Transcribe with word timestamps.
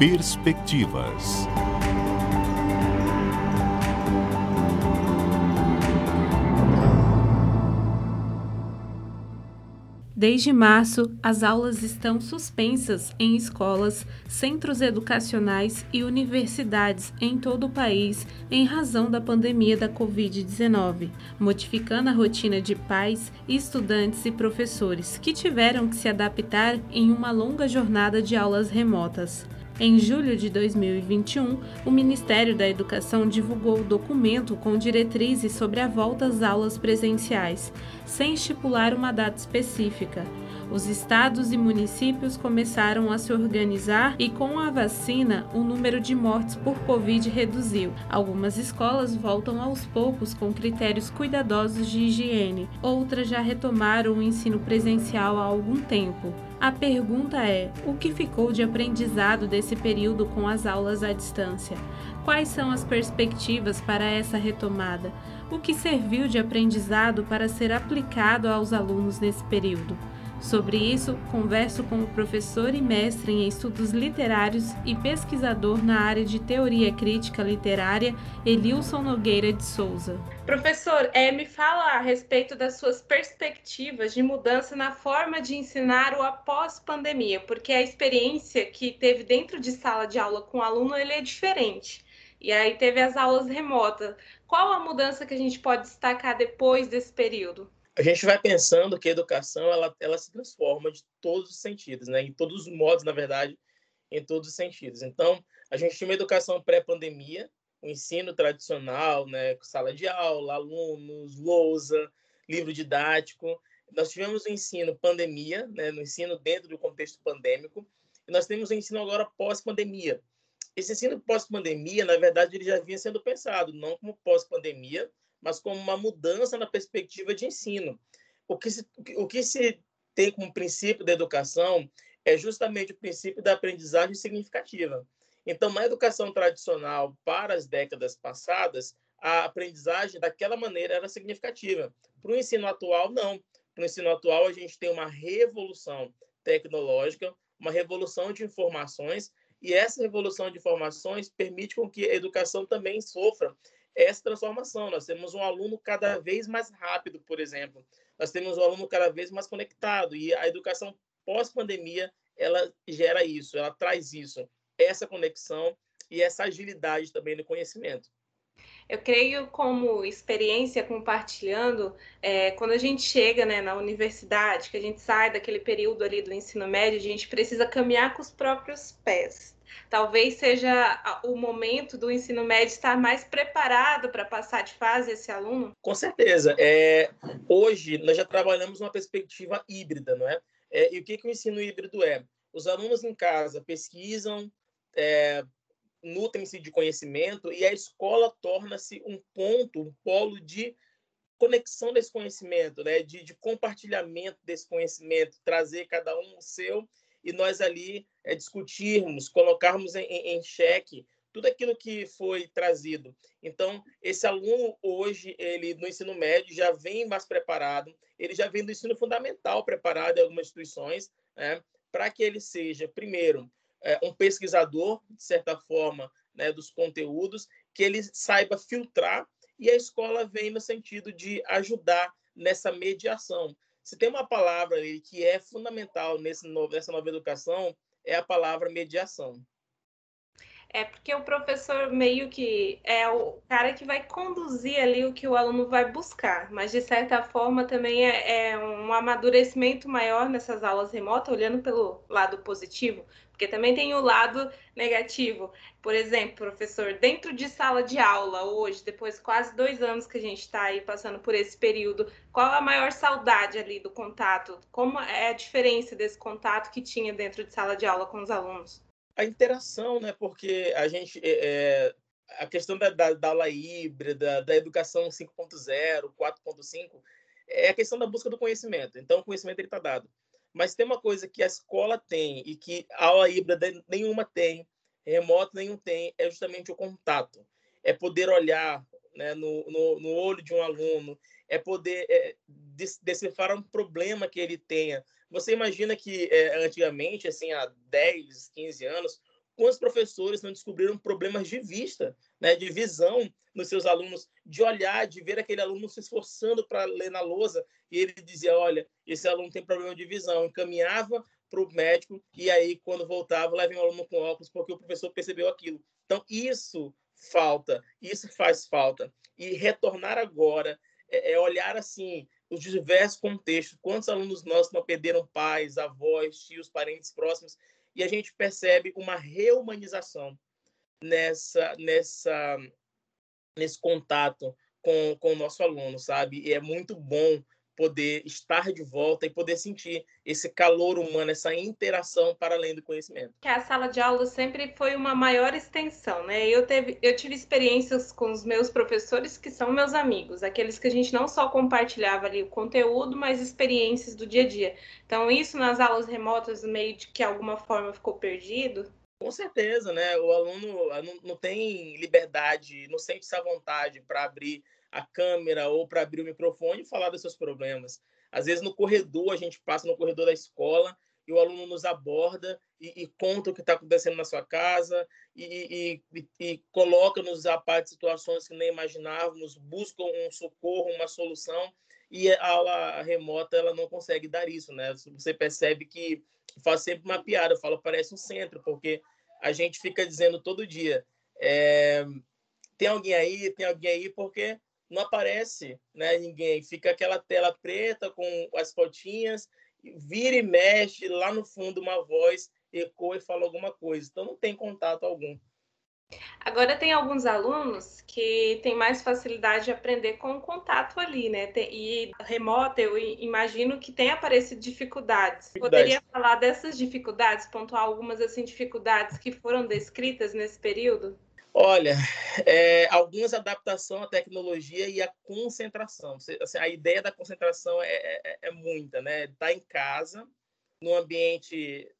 Perspectivas. 0.00 1.46
Desde 10.16 10.54
março, 10.54 11.14
as 11.22 11.42
aulas 11.42 11.82
estão 11.82 12.18
suspensas 12.18 13.14
em 13.18 13.36
escolas, 13.36 14.06
centros 14.26 14.80
educacionais 14.80 15.84
e 15.92 16.02
universidades 16.02 17.12
em 17.20 17.36
todo 17.36 17.66
o 17.66 17.70
país 17.70 18.26
em 18.50 18.64
razão 18.64 19.10
da 19.10 19.20
pandemia 19.20 19.76
da 19.76 19.90
Covid-19, 19.90 21.10
modificando 21.38 22.08
a 22.08 22.14
rotina 22.14 22.58
de 22.58 22.74
pais, 22.74 23.30
estudantes 23.46 24.24
e 24.24 24.32
professores 24.32 25.18
que 25.18 25.34
tiveram 25.34 25.88
que 25.88 25.96
se 25.96 26.08
adaptar 26.08 26.78
em 26.90 27.10
uma 27.10 27.30
longa 27.30 27.68
jornada 27.68 28.22
de 28.22 28.34
aulas 28.34 28.70
remotas. 28.70 29.46
Em 29.82 29.98
julho 29.98 30.36
de 30.36 30.50
2021, 30.50 31.58
o 31.86 31.90
Ministério 31.90 32.54
da 32.54 32.68
Educação 32.68 33.26
divulgou 33.26 33.80
o 33.80 33.82
documento 33.82 34.54
com 34.54 34.76
diretrizes 34.76 35.52
sobre 35.52 35.80
a 35.80 35.88
volta 35.88 36.26
às 36.26 36.42
aulas 36.42 36.76
presenciais, 36.76 37.72
sem 38.04 38.34
estipular 38.34 38.92
uma 38.92 39.10
data 39.10 39.38
específica. 39.38 40.26
Os 40.72 40.86
estados 40.86 41.50
e 41.50 41.58
municípios 41.58 42.36
começaram 42.36 43.10
a 43.10 43.18
se 43.18 43.32
organizar 43.32 44.14
e, 44.20 44.30
com 44.30 44.56
a 44.56 44.70
vacina, 44.70 45.44
o 45.52 45.64
número 45.64 46.00
de 46.00 46.14
mortes 46.14 46.54
por 46.54 46.78
Covid 46.80 47.28
reduziu. 47.28 47.92
Algumas 48.08 48.56
escolas 48.56 49.16
voltam 49.16 49.60
aos 49.60 49.84
poucos 49.86 50.32
com 50.32 50.52
critérios 50.52 51.10
cuidadosos 51.10 51.88
de 51.88 51.98
higiene, 52.04 52.68
outras 52.80 53.28
já 53.28 53.40
retomaram 53.40 54.12
o 54.12 54.22
ensino 54.22 54.60
presencial 54.60 55.38
há 55.38 55.42
algum 55.42 55.74
tempo. 55.76 56.32
A 56.60 56.70
pergunta 56.70 57.38
é: 57.38 57.72
o 57.84 57.94
que 57.94 58.12
ficou 58.12 58.52
de 58.52 58.62
aprendizado 58.62 59.48
desse 59.48 59.74
período 59.74 60.24
com 60.26 60.46
as 60.46 60.66
aulas 60.66 61.02
à 61.02 61.12
distância? 61.12 61.76
Quais 62.24 62.46
são 62.46 62.70
as 62.70 62.84
perspectivas 62.84 63.80
para 63.80 64.04
essa 64.04 64.38
retomada? 64.38 65.12
O 65.50 65.58
que 65.58 65.74
serviu 65.74 66.28
de 66.28 66.38
aprendizado 66.38 67.24
para 67.24 67.48
ser 67.48 67.72
aplicado 67.72 68.46
aos 68.46 68.72
alunos 68.72 69.18
nesse 69.18 69.42
período? 69.44 69.96
Sobre 70.40 70.78
isso, 70.78 71.18
converso 71.30 71.84
com 71.84 72.02
o 72.02 72.06
professor 72.08 72.74
e 72.74 72.80
mestre 72.80 73.30
em 73.30 73.46
estudos 73.46 73.90
literários 73.90 74.70
e 74.86 74.96
pesquisador 74.96 75.84
na 75.84 76.00
área 76.00 76.24
de 76.24 76.40
teoria 76.40 76.90
crítica 76.94 77.42
literária, 77.42 78.14
Elilson 78.44 79.02
Nogueira 79.02 79.52
de 79.52 79.62
Souza. 79.62 80.18
Professor, 80.46 81.10
é, 81.12 81.30
me 81.30 81.44
fala 81.44 81.92
a 81.92 81.98
respeito 81.98 82.56
das 82.56 82.78
suas 82.78 83.02
perspectivas 83.02 84.14
de 84.14 84.22
mudança 84.22 84.74
na 84.74 84.92
forma 84.92 85.42
de 85.42 85.56
ensinar 85.56 86.18
o 86.18 86.22
após-pandemia, 86.22 87.40
porque 87.40 87.74
a 87.74 87.82
experiência 87.82 88.64
que 88.64 88.92
teve 88.92 89.24
dentro 89.24 89.60
de 89.60 89.72
sala 89.72 90.06
de 90.06 90.18
aula 90.18 90.40
com 90.40 90.58
o 90.58 90.62
aluno 90.62 90.96
ele 90.96 91.12
é 91.12 91.20
diferente. 91.20 92.02
E 92.40 92.50
aí 92.50 92.76
teve 92.76 93.02
as 93.02 93.14
aulas 93.14 93.46
remotas. 93.46 94.16
Qual 94.46 94.72
a 94.72 94.80
mudança 94.80 95.26
que 95.26 95.34
a 95.34 95.38
gente 95.38 95.58
pode 95.58 95.82
destacar 95.82 96.38
depois 96.38 96.88
desse 96.88 97.12
período? 97.12 97.70
A 98.00 98.02
gente 98.02 98.24
vai 98.24 98.40
pensando 98.40 98.98
que 98.98 99.10
a 99.10 99.12
educação 99.12 99.70
ela, 99.70 99.94
ela 100.00 100.16
se 100.16 100.32
transforma 100.32 100.90
de 100.90 101.04
todos 101.20 101.50
os 101.50 101.60
sentidos, 101.60 102.08
né? 102.08 102.22
em 102.22 102.32
todos 102.32 102.62
os 102.62 102.72
modos, 102.72 103.04
na 103.04 103.12
verdade, 103.12 103.58
em 104.10 104.24
todos 104.24 104.48
os 104.48 104.54
sentidos. 104.54 105.02
Então, 105.02 105.44
a 105.70 105.76
gente 105.76 105.98
tinha 105.98 106.08
uma 106.08 106.14
educação 106.14 106.62
pré-pandemia, 106.62 107.50
o 107.82 107.86
um 107.86 107.90
ensino 107.90 108.32
tradicional, 108.32 109.26
né? 109.26 109.54
sala 109.60 109.92
de 109.92 110.08
aula, 110.08 110.54
alunos, 110.54 111.38
lousa, 111.38 112.10
livro 112.48 112.72
didático. 112.72 113.62
Nós 113.92 114.10
tivemos 114.10 114.46
o 114.46 114.50
ensino 114.50 114.96
pandemia, 114.96 115.66
né? 115.66 115.90
no 115.90 116.00
ensino 116.00 116.38
dentro 116.38 116.70
do 116.70 116.78
contexto 116.78 117.20
pandêmico, 117.22 117.86
e 118.26 118.32
nós 118.32 118.46
temos 118.46 118.70
o 118.70 118.74
ensino 118.74 119.02
agora 119.02 119.26
pós-pandemia. 119.36 120.22
Esse 120.74 120.92
ensino 120.92 121.20
pós-pandemia, 121.20 122.06
na 122.06 122.16
verdade, 122.16 122.56
ele 122.56 122.64
já 122.64 122.80
vinha 122.80 122.96
sendo 122.96 123.20
pensado, 123.20 123.74
não 123.74 123.98
como 123.98 124.18
pós-pandemia, 124.24 125.10
mas 125.40 125.60
como 125.60 125.76
uma 125.76 125.96
mudança 125.96 126.56
na 126.58 126.66
perspectiva 126.66 127.34
de 127.34 127.46
ensino. 127.46 127.98
O 128.46 128.58
que 128.58 128.70
se, 128.70 128.86
o 129.16 129.26
que 129.26 129.42
se 129.42 129.80
tem 130.14 130.30
como 130.30 130.52
princípio 130.52 131.04
da 131.04 131.12
educação 131.12 131.90
é 132.24 132.36
justamente 132.36 132.92
o 132.92 132.96
princípio 132.96 133.42
da 133.42 133.52
aprendizagem 133.52 134.14
significativa. 134.14 135.06
Então, 135.46 135.72
na 135.72 135.86
educação 135.86 136.32
tradicional, 136.32 137.16
para 137.24 137.54
as 137.54 137.66
décadas 137.66 138.16
passadas, 138.16 138.94
a 139.18 139.44
aprendizagem 139.44 140.20
daquela 140.20 140.56
maneira 140.56 140.94
era 140.94 141.08
significativa. 141.08 141.94
Para 142.20 142.32
o 142.32 142.36
ensino 142.36 142.66
atual, 142.66 143.10
não. 143.10 143.42
Para 143.74 143.82
o 143.82 143.84
ensino 143.84 144.10
atual, 144.10 144.46
a 144.46 144.52
gente 144.52 144.78
tem 144.78 144.90
uma 144.90 145.06
revolução 145.06 146.12
tecnológica, 146.44 147.34
uma 147.58 147.70
revolução 147.70 148.32
de 148.32 148.44
informações, 148.44 149.32
e 149.62 149.74
essa 149.74 150.02
revolução 150.02 150.50
de 150.50 150.58
informações 150.58 151.28
permite 151.28 151.76
com 151.76 151.88
que 151.88 152.08
a 152.08 152.14
educação 152.14 152.64
também 152.64 153.00
sofra 153.00 153.54
essa 153.94 154.22
transformação. 154.22 154.90
Nós 154.90 155.06
temos 155.06 155.34
um 155.34 155.42
aluno 155.42 155.78
cada 155.78 156.18
vez 156.18 156.46
mais 156.46 156.70
rápido, 156.70 157.20
por 157.20 157.40
exemplo. 157.40 157.84
Nós 158.18 158.30
temos 158.30 158.58
um 158.58 158.62
aluno 158.62 158.88
cada 158.88 159.10
vez 159.10 159.30
mais 159.30 159.46
conectado. 159.46 160.16
E 160.16 160.34
a 160.34 160.46
educação 160.46 160.94
pós-pandemia, 161.24 162.12
ela 162.36 162.72
gera 162.88 163.24
isso, 163.24 163.58
ela 163.58 163.70
traz 163.72 164.12
isso, 164.12 164.48
essa 164.78 165.06
conexão 165.06 165.76
e 166.10 166.22
essa 166.22 166.44
agilidade 166.44 167.12
também 167.12 167.36
no 167.36 167.44
conhecimento. 167.44 168.08
Eu 168.88 168.98
creio, 168.98 169.46
como 169.46 170.04
experiência 170.04 170.82
compartilhando, 170.82 171.94
é, 172.20 172.50
quando 172.52 172.72
a 172.72 172.78
gente 172.78 173.02
chega 173.02 173.46
né, 173.46 173.62
na 173.62 173.76
universidade, 173.76 174.68
que 174.68 174.76
a 174.76 174.80
gente 174.80 175.00
sai 175.00 175.32
daquele 175.32 175.60
período 175.60 176.02
ali 176.02 176.20
do 176.20 176.32
ensino 176.32 176.66
médio, 176.66 176.98
a 176.98 177.02
gente 177.02 177.28
precisa 177.28 177.66
caminhar 177.66 178.14
com 178.14 178.20
os 178.20 178.30
próprios 178.30 178.92
pés 179.04 179.54
talvez 179.88 180.34
seja 180.34 181.20
o 181.24 181.36
momento 181.36 181.98
do 181.98 182.10
ensino 182.10 182.44
médio 182.44 182.72
estar 182.72 182.96
mais 182.96 183.24
preparado 183.24 184.10
para 184.10 184.24
passar 184.24 184.62
de 184.62 184.74
fase 184.74 185.12
esse 185.12 185.30
aluno? 185.30 185.76
Com 185.80 185.94
certeza. 185.94 186.54
É, 186.58 187.10
hoje, 187.48 187.98
nós 187.98 188.16
já 188.16 188.24
trabalhamos 188.24 188.80
uma 188.80 188.90
perspectiva 188.90 189.64
híbrida, 189.68 190.16
não 190.16 190.28
é? 190.28 190.40
é 190.70 190.94
e 190.94 190.98
o 190.98 191.04
que, 191.04 191.18
que 191.18 191.26
o 191.26 191.30
ensino 191.30 191.60
híbrido 191.60 192.02
é? 192.04 192.24
Os 192.52 192.66
alunos 192.66 193.04
em 193.04 193.14
casa 193.14 193.60
pesquisam, 193.60 194.50
é, 194.96 195.44
nutrem-se 196.02 196.58
de 196.58 196.70
conhecimento 196.70 197.52
e 197.52 197.64
a 197.64 197.72
escola 197.72 198.34
torna-se 198.40 199.02
um 199.06 199.22
ponto, 199.34 199.82
um 199.82 199.94
polo 200.02 200.40
de 200.40 200.76
conexão 201.38 201.92
desse 201.92 202.12
conhecimento, 202.12 202.84
né? 202.84 203.02
de, 203.02 203.24
de 203.24 203.34
compartilhamento 203.34 204.38
desse 204.44 204.68
conhecimento, 204.68 205.38
trazer 205.42 205.86
cada 205.86 206.14
um 206.18 206.36
o 206.36 206.42
seu 206.42 206.88
e 207.22 207.32
nós 207.32 207.60
ali 207.60 208.06
é, 208.24 208.34
discutirmos, 208.34 209.28
colocarmos 209.28 209.94
em, 209.94 210.04
em 210.04 210.42
xeque 210.42 211.06
tudo 211.32 211.46
aquilo 211.46 211.76
que 211.76 212.06
foi 212.06 212.48
trazido. 212.48 213.14
Então, 213.42 213.82
esse 214.02 214.26
aluno 214.26 214.76
hoje, 214.82 215.34
ele 215.38 215.74
no 215.74 215.86
ensino 215.86 216.14
médio 216.14 216.54
já 216.54 216.72
vem 216.72 217.06
mais 217.06 217.24
preparado, 217.24 217.94
ele 218.18 218.34
já 218.34 218.48
vem 218.48 218.64
do 218.64 218.72
ensino 218.72 218.96
fundamental 218.96 219.64
preparado 219.64 220.18
em 220.18 220.22
algumas 220.22 220.46
instituições, 220.46 221.10
né, 221.36 221.62
para 221.90 222.10
que 222.10 222.22
ele 222.22 222.40
seja, 222.40 222.88
primeiro, 222.88 223.50
é, 223.82 223.98
um 224.02 224.12
pesquisador, 224.12 225.00
de 225.08 225.22
certa 225.22 225.56
forma, 225.56 226.10
né, 226.34 226.52
dos 226.52 226.70
conteúdos, 226.70 227.48
que 227.72 227.82
ele 227.82 228.02
saiba 228.02 228.58
filtrar, 228.58 229.26
e 229.58 229.70
a 229.70 229.76
escola 229.76 230.24
vem 230.24 230.50
no 230.50 230.60
sentido 230.60 231.12
de 231.12 231.42
ajudar 231.46 232.12
nessa 232.34 232.72
mediação. 232.72 233.54
Se 233.90 233.96
tem 233.96 234.08
uma 234.08 234.24
palavra 234.24 234.76
ali 234.76 235.00
que 235.00 235.24
é 235.24 235.40
fundamental 235.40 236.16
nesse 236.16 236.46
novo, 236.46 236.72
nessa 236.72 236.92
nova 236.92 237.08
educação, 237.08 237.76
é 238.06 238.14
a 238.14 238.22
palavra 238.22 238.70
mediação. 238.70 239.44
É 240.72 240.84
porque 240.84 241.12
o 241.12 241.24
professor 241.24 241.90
meio 241.90 242.28
que 242.28 242.80
é 242.84 243.08
o 243.08 243.42
cara 243.48 243.72
que 243.72 243.84
vai 243.84 244.06
conduzir 244.06 244.80
ali 244.80 245.04
o 245.04 245.12
que 245.12 245.26
o 245.26 245.34
aluno 245.34 245.66
vai 245.66 245.90
buscar, 245.90 246.52
mas 246.52 246.70
de 246.70 246.80
certa 246.80 247.20
forma 247.24 247.64
também 247.64 248.08
é, 248.08 248.50
é 248.50 248.58
um 248.58 248.92
amadurecimento 248.92 249.88
maior 249.88 250.28
nessas 250.28 250.62
aulas 250.62 250.92
remotas, 250.92 251.34
olhando 251.34 251.60
pelo 251.60 252.04
lado 252.08 252.38
positivo, 252.38 253.04
porque 253.40 253.48
também 253.48 253.74
tem 253.74 253.94
o 253.94 254.02
lado 254.02 254.52
negativo. 254.76 255.50
Por 255.80 255.94
exemplo, 255.94 256.36
professor, 256.36 256.98
dentro 256.98 257.32
de 257.32 257.48
sala 257.48 257.82
de 257.82 257.98
aula 257.98 258.44
hoje, 258.44 258.84
depois 258.84 259.14
de 259.14 259.22
quase 259.22 259.56
dois 259.56 259.82
anos 259.82 260.06
que 260.06 260.18
a 260.18 260.20
gente 260.20 260.40
está 260.40 260.64
aí 260.64 260.82
passando 260.82 261.18
por 261.18 261.34
esse 261.34 261.56
período, 261.56 262.12
qual 262.30 262.52
a 262.52 262.60
maior 262.60 262.92
saudade 262.92 263.58
ali 263.58 263.80
do 263.80 263.88
contato? 263.88 264.60
Como 264.70 265.00
é 265.00 265.30
a 265.30 265.32
diferença 265.32 265.96
desse 265.96 266.18
contato 266.18 266.70
que 266.70 266.82
tinha 266.82 267.14
dentro 267.14 267.42
de 267.42 267.54
sala 267.54 267.74
de 267.74 267.86
aula 267.86 268.04
com 268.04 268.22
os 268.22 268.30
alunos? 268.30 268.82
a 269.16 269.24
interação, 269.24 270.00
né? 270.00 270.12
Porque 270.12 270.72
a 270.76 270.86
gente 270.86 271.20
é, 271.22 271.94
a 272.38 272.46
questão 272.46 272.76
da, 272.76 272.90
da, 272.90 273.14
da, 273.14 273.28
aula 273.28 273.48
híbrida, 273.48 274.42
da 274.42 274.54
educação 274.54 275.08
5.0, 275.08 276.12
4.5, 276.18 277.02
é 277.48 277.70
a 277.70 277.74
questão 277.74 277.98
da 277.98 278.06
busca 278.06 278.28
do 278.28 278.38
conhecimento. 278.38 278.98
Então, 278.98 279.20
o 279.20 279.24
conhecimento 279.24 279.60
está 279.60 279.78
dado. 279.78 280.08
Mas 280.52 280.74
tem 280.74 280.84
uma 280.84 281.00
coisa 281.00 281.28
que 281.28 281.42
a 281.42 281.46
escola 281.46 281.98
tem 281.98 282.42
e 282.46 282.56
que 282.56 282.86
a 282.92 283.06
aula 283.06 283.28
híbrida 283.28 283.72
nenhuma 283.88 284.24
tem, 284.24 284.66
remoto 285.06 285.54
nenhum 285.54 285.76
tem, 285.76 286.14
é 286.18 286.28
justamente 286.28 286.70
o 286.70 286.76
contato. 286.76 287.46
É 287.82 287.92
poder 287.92 288.28
olhar 288.28 288.84
né, 289.14 289.34
no, 289.34 289.64
no, 289.70 290.00
no 290.00 290.08
olho 290.10 290.42
de 290.42 290.54
um 290.54 290.62
aluno, 290.62 291.18
é 291.48 291.58
poder 291.58 292.06
é, 292.08 292.36
decifrar 293.02 293.56
um 293.56 293.62
problema 293.62 294.28
que 294.28 294.40
ele 294.40 294.58
tenha. 294.58 295.04
Você 295.30 295.52
imagina 295.52 295.94
que 295.94 296.28
é, 296.30 296.64
antigamente, 296.64 297.28
assim, 297.28 297.52
há 297.52 297.72
10, 297.88 298.50
15 298.54 298.86
anos, 298.86 299.20
quantos 299.60 299.78
professores 299.78 300.40
não 300.40 300.50
descobriram 300.50 300.96
problemas 300.96 301.46
de 301.46 301.60
vista, 301.60 302.16
né, 302.40 302.56
de 302.56 302.72
visão 302.72 303.30
nos 303.54 303.68
seus 303.68 303.84
alunos, 303.84 304.26
de 304.46 304.62
olhar, 304.62 305.06
de 305.06 305.22
ver 305.22 305.38
aquele 305.38 305.60
aluno 305.60 305.86
se 305.86 306.00
esforçando 306.00 306.66
para 306.66 306.86
ler 306.86 307.10
na 307.10 307.20
lousa 307.20 307.62
e 307.90 307.98
ele 307.98 308.14
dizia, 308.14 308.56
olha, 308.56 308.88
esse 309.06 309.28
aluno 309.28 309.50
tem 309.50 309.62
problema 309.62 309.94
de 309.94 310.06
visão, 310.06 310.46
encaminhava 310.46 311.22
para 311.50 311.60
o 311.60 311.70
médico 311.74 312.24
e 312.32 312.50
aí 312.50 312.80
quando 312.82 313.06
voltava 313.06 313.54
leva 313.54 313.74
um 313.74 313.80
aluno 313.80 314.06
com 314.06 314.16
óculos 314.16 314.48
porque 314.48 314.72
o 314.72 314.78
professor 314.78 315.10
percebeu 315.10 315.46
aquilo. 315.46 315.78
Então 316.06 316.24
isso 316.30 316.94
falta, 317.30 317.84
isso 318.00 318.28
faz 318.30 318.66
falta. 318.66 319.12
E 319.36 319.52
retornar 319.52 320.16
agora 320.16 320.80
é, 321.10 321.32
é 321.32 321.38
olhar 321.38 321.76
assim 321.76 322.26
os 322.48 322.62
diversos 322.62 323.20
contextos, 323.20 323.78
quantos 323.82 324.08
alunos 324.08 324.42
nossos 324.42 324.72
não 324.72 324.82
perderam 324.82 325.26
pais, 325.34 325.76
avós, 325.76 326.46
tios, 326.46 326.70
parentes 326.70 327.12
próximos 327.12 327.58
e 327.94 328.02
a 328.02 328.08
gente 328.08 328.34
percebe 328.34 328.92
uma 328.96 329.16
reumanização 329.16 330.38
nessa 331.02 331.74
nessa 331.78 332.56
nesse 333.56 333.80
contato 333.80 334.56
com, 334.80 335.16
com 335.18 335.32
o 335.32 335.36
nosso 335.36 335.62
aluno, 335.62 335.98
sabe? 335.98 336.40
E 336.40 336.52
é 336.52 336.60
muito 336.60 336.94
bom 336.96 337.42
poder 337.80 338.22
estar 338.26 338.70
de 338.74 338.82
volta 338.82 339.24
e 339.24 339.30
poder 339.30 339.56
sentir 339.56 340.04
esse 340.22 340.50
calor 340.50 340.98
humano, 340.98 341.30
essa 341.30 341.54
interação 341.54 342.34
para 342.34 342.54
além 342.54 342.74
do 342.74 342.82
conhecimento. 342.82 343.32
Que 343.40 343.48
a 343.48 343.62
sala 343.62 343.86
de 343.86 343.98
aula 343.98 344.26
sempre 344.26 344.74
foi 344.76 344.94
uma 344.94 345.14
maior 345.14 345.54
extensão, 345.54 346.26
né? 346.26 346.46
Eu, 346.46 346.66
teve, 346.66 346.98
eu 347.00 347.16
tive 347.16 347.34
experiências 347.34 348.12
com 348.12 348.30
os 348.30 348.44
meus 348.44 348.68
professores 348.68 349.38
que 349.38 349.50
são 349.50 349.72
meus 349.72 349.94
amigos, 349.94 350.42
aqueles 350.42 350.78
que 350.78 350.88
a 350.88 350.90
gente 350.90 351.14
não 351.14 351.26
só 351.26 351.48
compartilhava 351.48 352.26
ali 352.26 352.42
o 352.42 352.50
conteúdo, 352.50 353.16
mas 353.16 353.40
experiências 353.40 354.14
do 354.14 354.26
dia 354.26 354.42
a 354.42 354.46
dia. 354.46 354.76
Então, 355.06 355.30
isso 355.30 355.56
nas 355.56 355.80
aulas 355.80 356.06
remotas, 356.06 356.62
meio 356.62 356.94
de 356.98 357.08
que 357.08 357.22
alguma 357.22 357.56
forma 357.56 357.94
ficou 357.94 358.12
perdido, 358.12 358.92
com 359.18 359.30
certeza, 359.30 359.92
né? 359.92 360.16
O 360.18 360.32
aluno 360.32 360.88
não, 361.02 361.14
não 361.22 361.36
tem 361.36 361.96
liberdade, 361.98 362.88
não 362.88 362.98
sente 362.98 363.20
essa 363.20 363.42
vontade 363.42 364.00
para 364.00 364.24
abrir 364.24 364.62
a 364.90 365.04
câmera 365.04 365.68
ou 365.68 365.86
para 365.86 366.02
abrir 366.02 366.22
o 366.22 366.24
microfone 366.24 366.82
e 366.82 366.86
falar 366.86 367.10
dos 367.10 367.20
seus 367.20 367.36
problemas. 367.36 368.02
Às 368.30 368.46
vezes 368.46 368.62
no 368.62 368.74
corredor, 368.74 369.32
a 369.32 369.36
gente 369.36 369.60
passa 369.64 369.86
no 369.86 369.96
corredor 369.96 370.26
da 370.26 370.32
escola 370.32 370.96
e 371.26 371.32
o 371.32 371.38
aluno 371.38 371.66
nos 371.66 371.84
aborda 371.84 372.60
e, 372.80 373.04
e 373.04 373.06
conta 373.18 373.50
o 373.50 373.54
que 373.54 373.60
está 373.60 373.74
acontecendo 373.74 374.16
na 374.16 374.24
sua 374.24 374.44
casa 374.44 375.06
e, 375.34 376.00
e, 376.12 376.24
e 376.40 376.64
coloca-nos 376.72 377.46
a 377.46 377.58
parte 377.58 377.84
de 377.84 377.90
situações 377.90 378.48
que 378.48 378.54
nem 378.54 378.72
imaginávamos, 378.72 379.56
busca 379.56 380.02
um 380.02 380.30
socorro, 380.30 380.90
uma 380.94 381.06
solução 381.06 381.72
e 382.10 382.32
a 382.32 382.46
aula 382.48 383.02
remota 383.02 383.56
ela 383.56 383.74
não 383.74 383.88
consegue 383.88 384.26
dar 384.26 384.48
isso, 384.48 384.72
né? 384.72 384.92
Você 384.94 385.32
percebe 385.32 385.84
que 385.84 386.24
faz 386.64 386.82
sempre 386.82 387.04
uma 387.04 387.22
piada, 387.22 387.54
eu 387.54 387.60
falo 387.60 387.80
parece 387.80 388.12
um 388.12 388.16
centro, 388.16 388.60
porque 388.64 389.00
a 389.40 389.52
gente 389.52 389.78
fica 389.78 390.04
dizendo 390.04 390.42
todo 390.42 390.66
dia 390.66 391.06
é, 391.40 392.04
tem 392.76 392.88
alguém 392.88 393.14
aí, 393.14 393.50
tem 393.50 393.66
alguém 393.66 393.90
aí, 393.90 394.08
porque 394.10 394.58
não 394.90 395.02
aparece 395.02 395.78
né, 395.94 396.18
ninguém. 396.18 396.62
Fica 396.62 396.90
aquela 396.90 397.18
tela 397.18 397.56
preta 397.62 398.10
com 398.10 398.48
as 398.56 398.72
fotinhas, 398.72 399.48
vira 399.82 400.36
e 400.36 400.42
mexe, 400.42 401.08
lá 401.08 401.32
no 401.32 401.44
fundo 401.44 401.80
uma 401.80 402.04
voz 402.04 402.50
ecoa 402.72 403.16
e 403.16 403.20
fala 403.20 403.44
alguma 403.44 403.72
coisa. 403.72 404.08
Então 404.10 404.24
não 404.24 404.36
tem 404.36 404.54
contato 404.54 405.04
algum. 405.04 405.38
Agora 406.40 406.76
tem 406.76 406.92
alguns 406.92 407.24
alunos 407.24 408.00
que 408.00 408.58
têm 408.64 408.74
mais 408.74 409.00
facilidade 409.00 409.66
de 409.66 409.70
aprender 409.70 410.14
com 410.14 410.32
o 410.32 410.40
contato 410.40 410.98
ali, 410.98 411.28
né? 411.28 411.52
E 411.56 412.10
remota, 412.20 412.80
eu 412.80 412.98
imagino 412.98 413.78
que 413.78 413.92
tem 413.92 414.10
aparecido 414.10 414.60
dificuldades. 414.60 415.52
Poderia 415.56 416.02
falar 416.10 416.34
dessas 416.36 416.76
dificuldades, 416.76 417.46
pontuar 417.46 417.82
algumas 417.82 418.20
assim 418.20 418.44
dificuldades 418.44 419.18
que 419.18 419.30
foram 419.30 419.66
descritas 419.66 420.34
nesse 420.34 420.58
período? 420.58 421.16
Olha, 421.52 421.96
é, 422.46 422.86
algumas 422.88 423.34
adaptação 423.34 424.02
à 424.02 424.06
tecnologia 424.06 424.88
e 424.88 425.02
à 425.02 425.12
concentração. 425.22 426.16
Assim, 426.40 426.58
a 426.58 426.68
ideia 426.68 427.02
da 427.02 427.10
concentração 427.10 427.82
é, 427.82 428.20
é, 428.24 428.38
é 428.42 428.50
muita, 428.50 429.02
né? 429.02 429.26
Tá 429.38 429.52
em 429.52 429.60
casa, 429.60 430.26
num 430.80 430.94
ambiente 430.94 431.92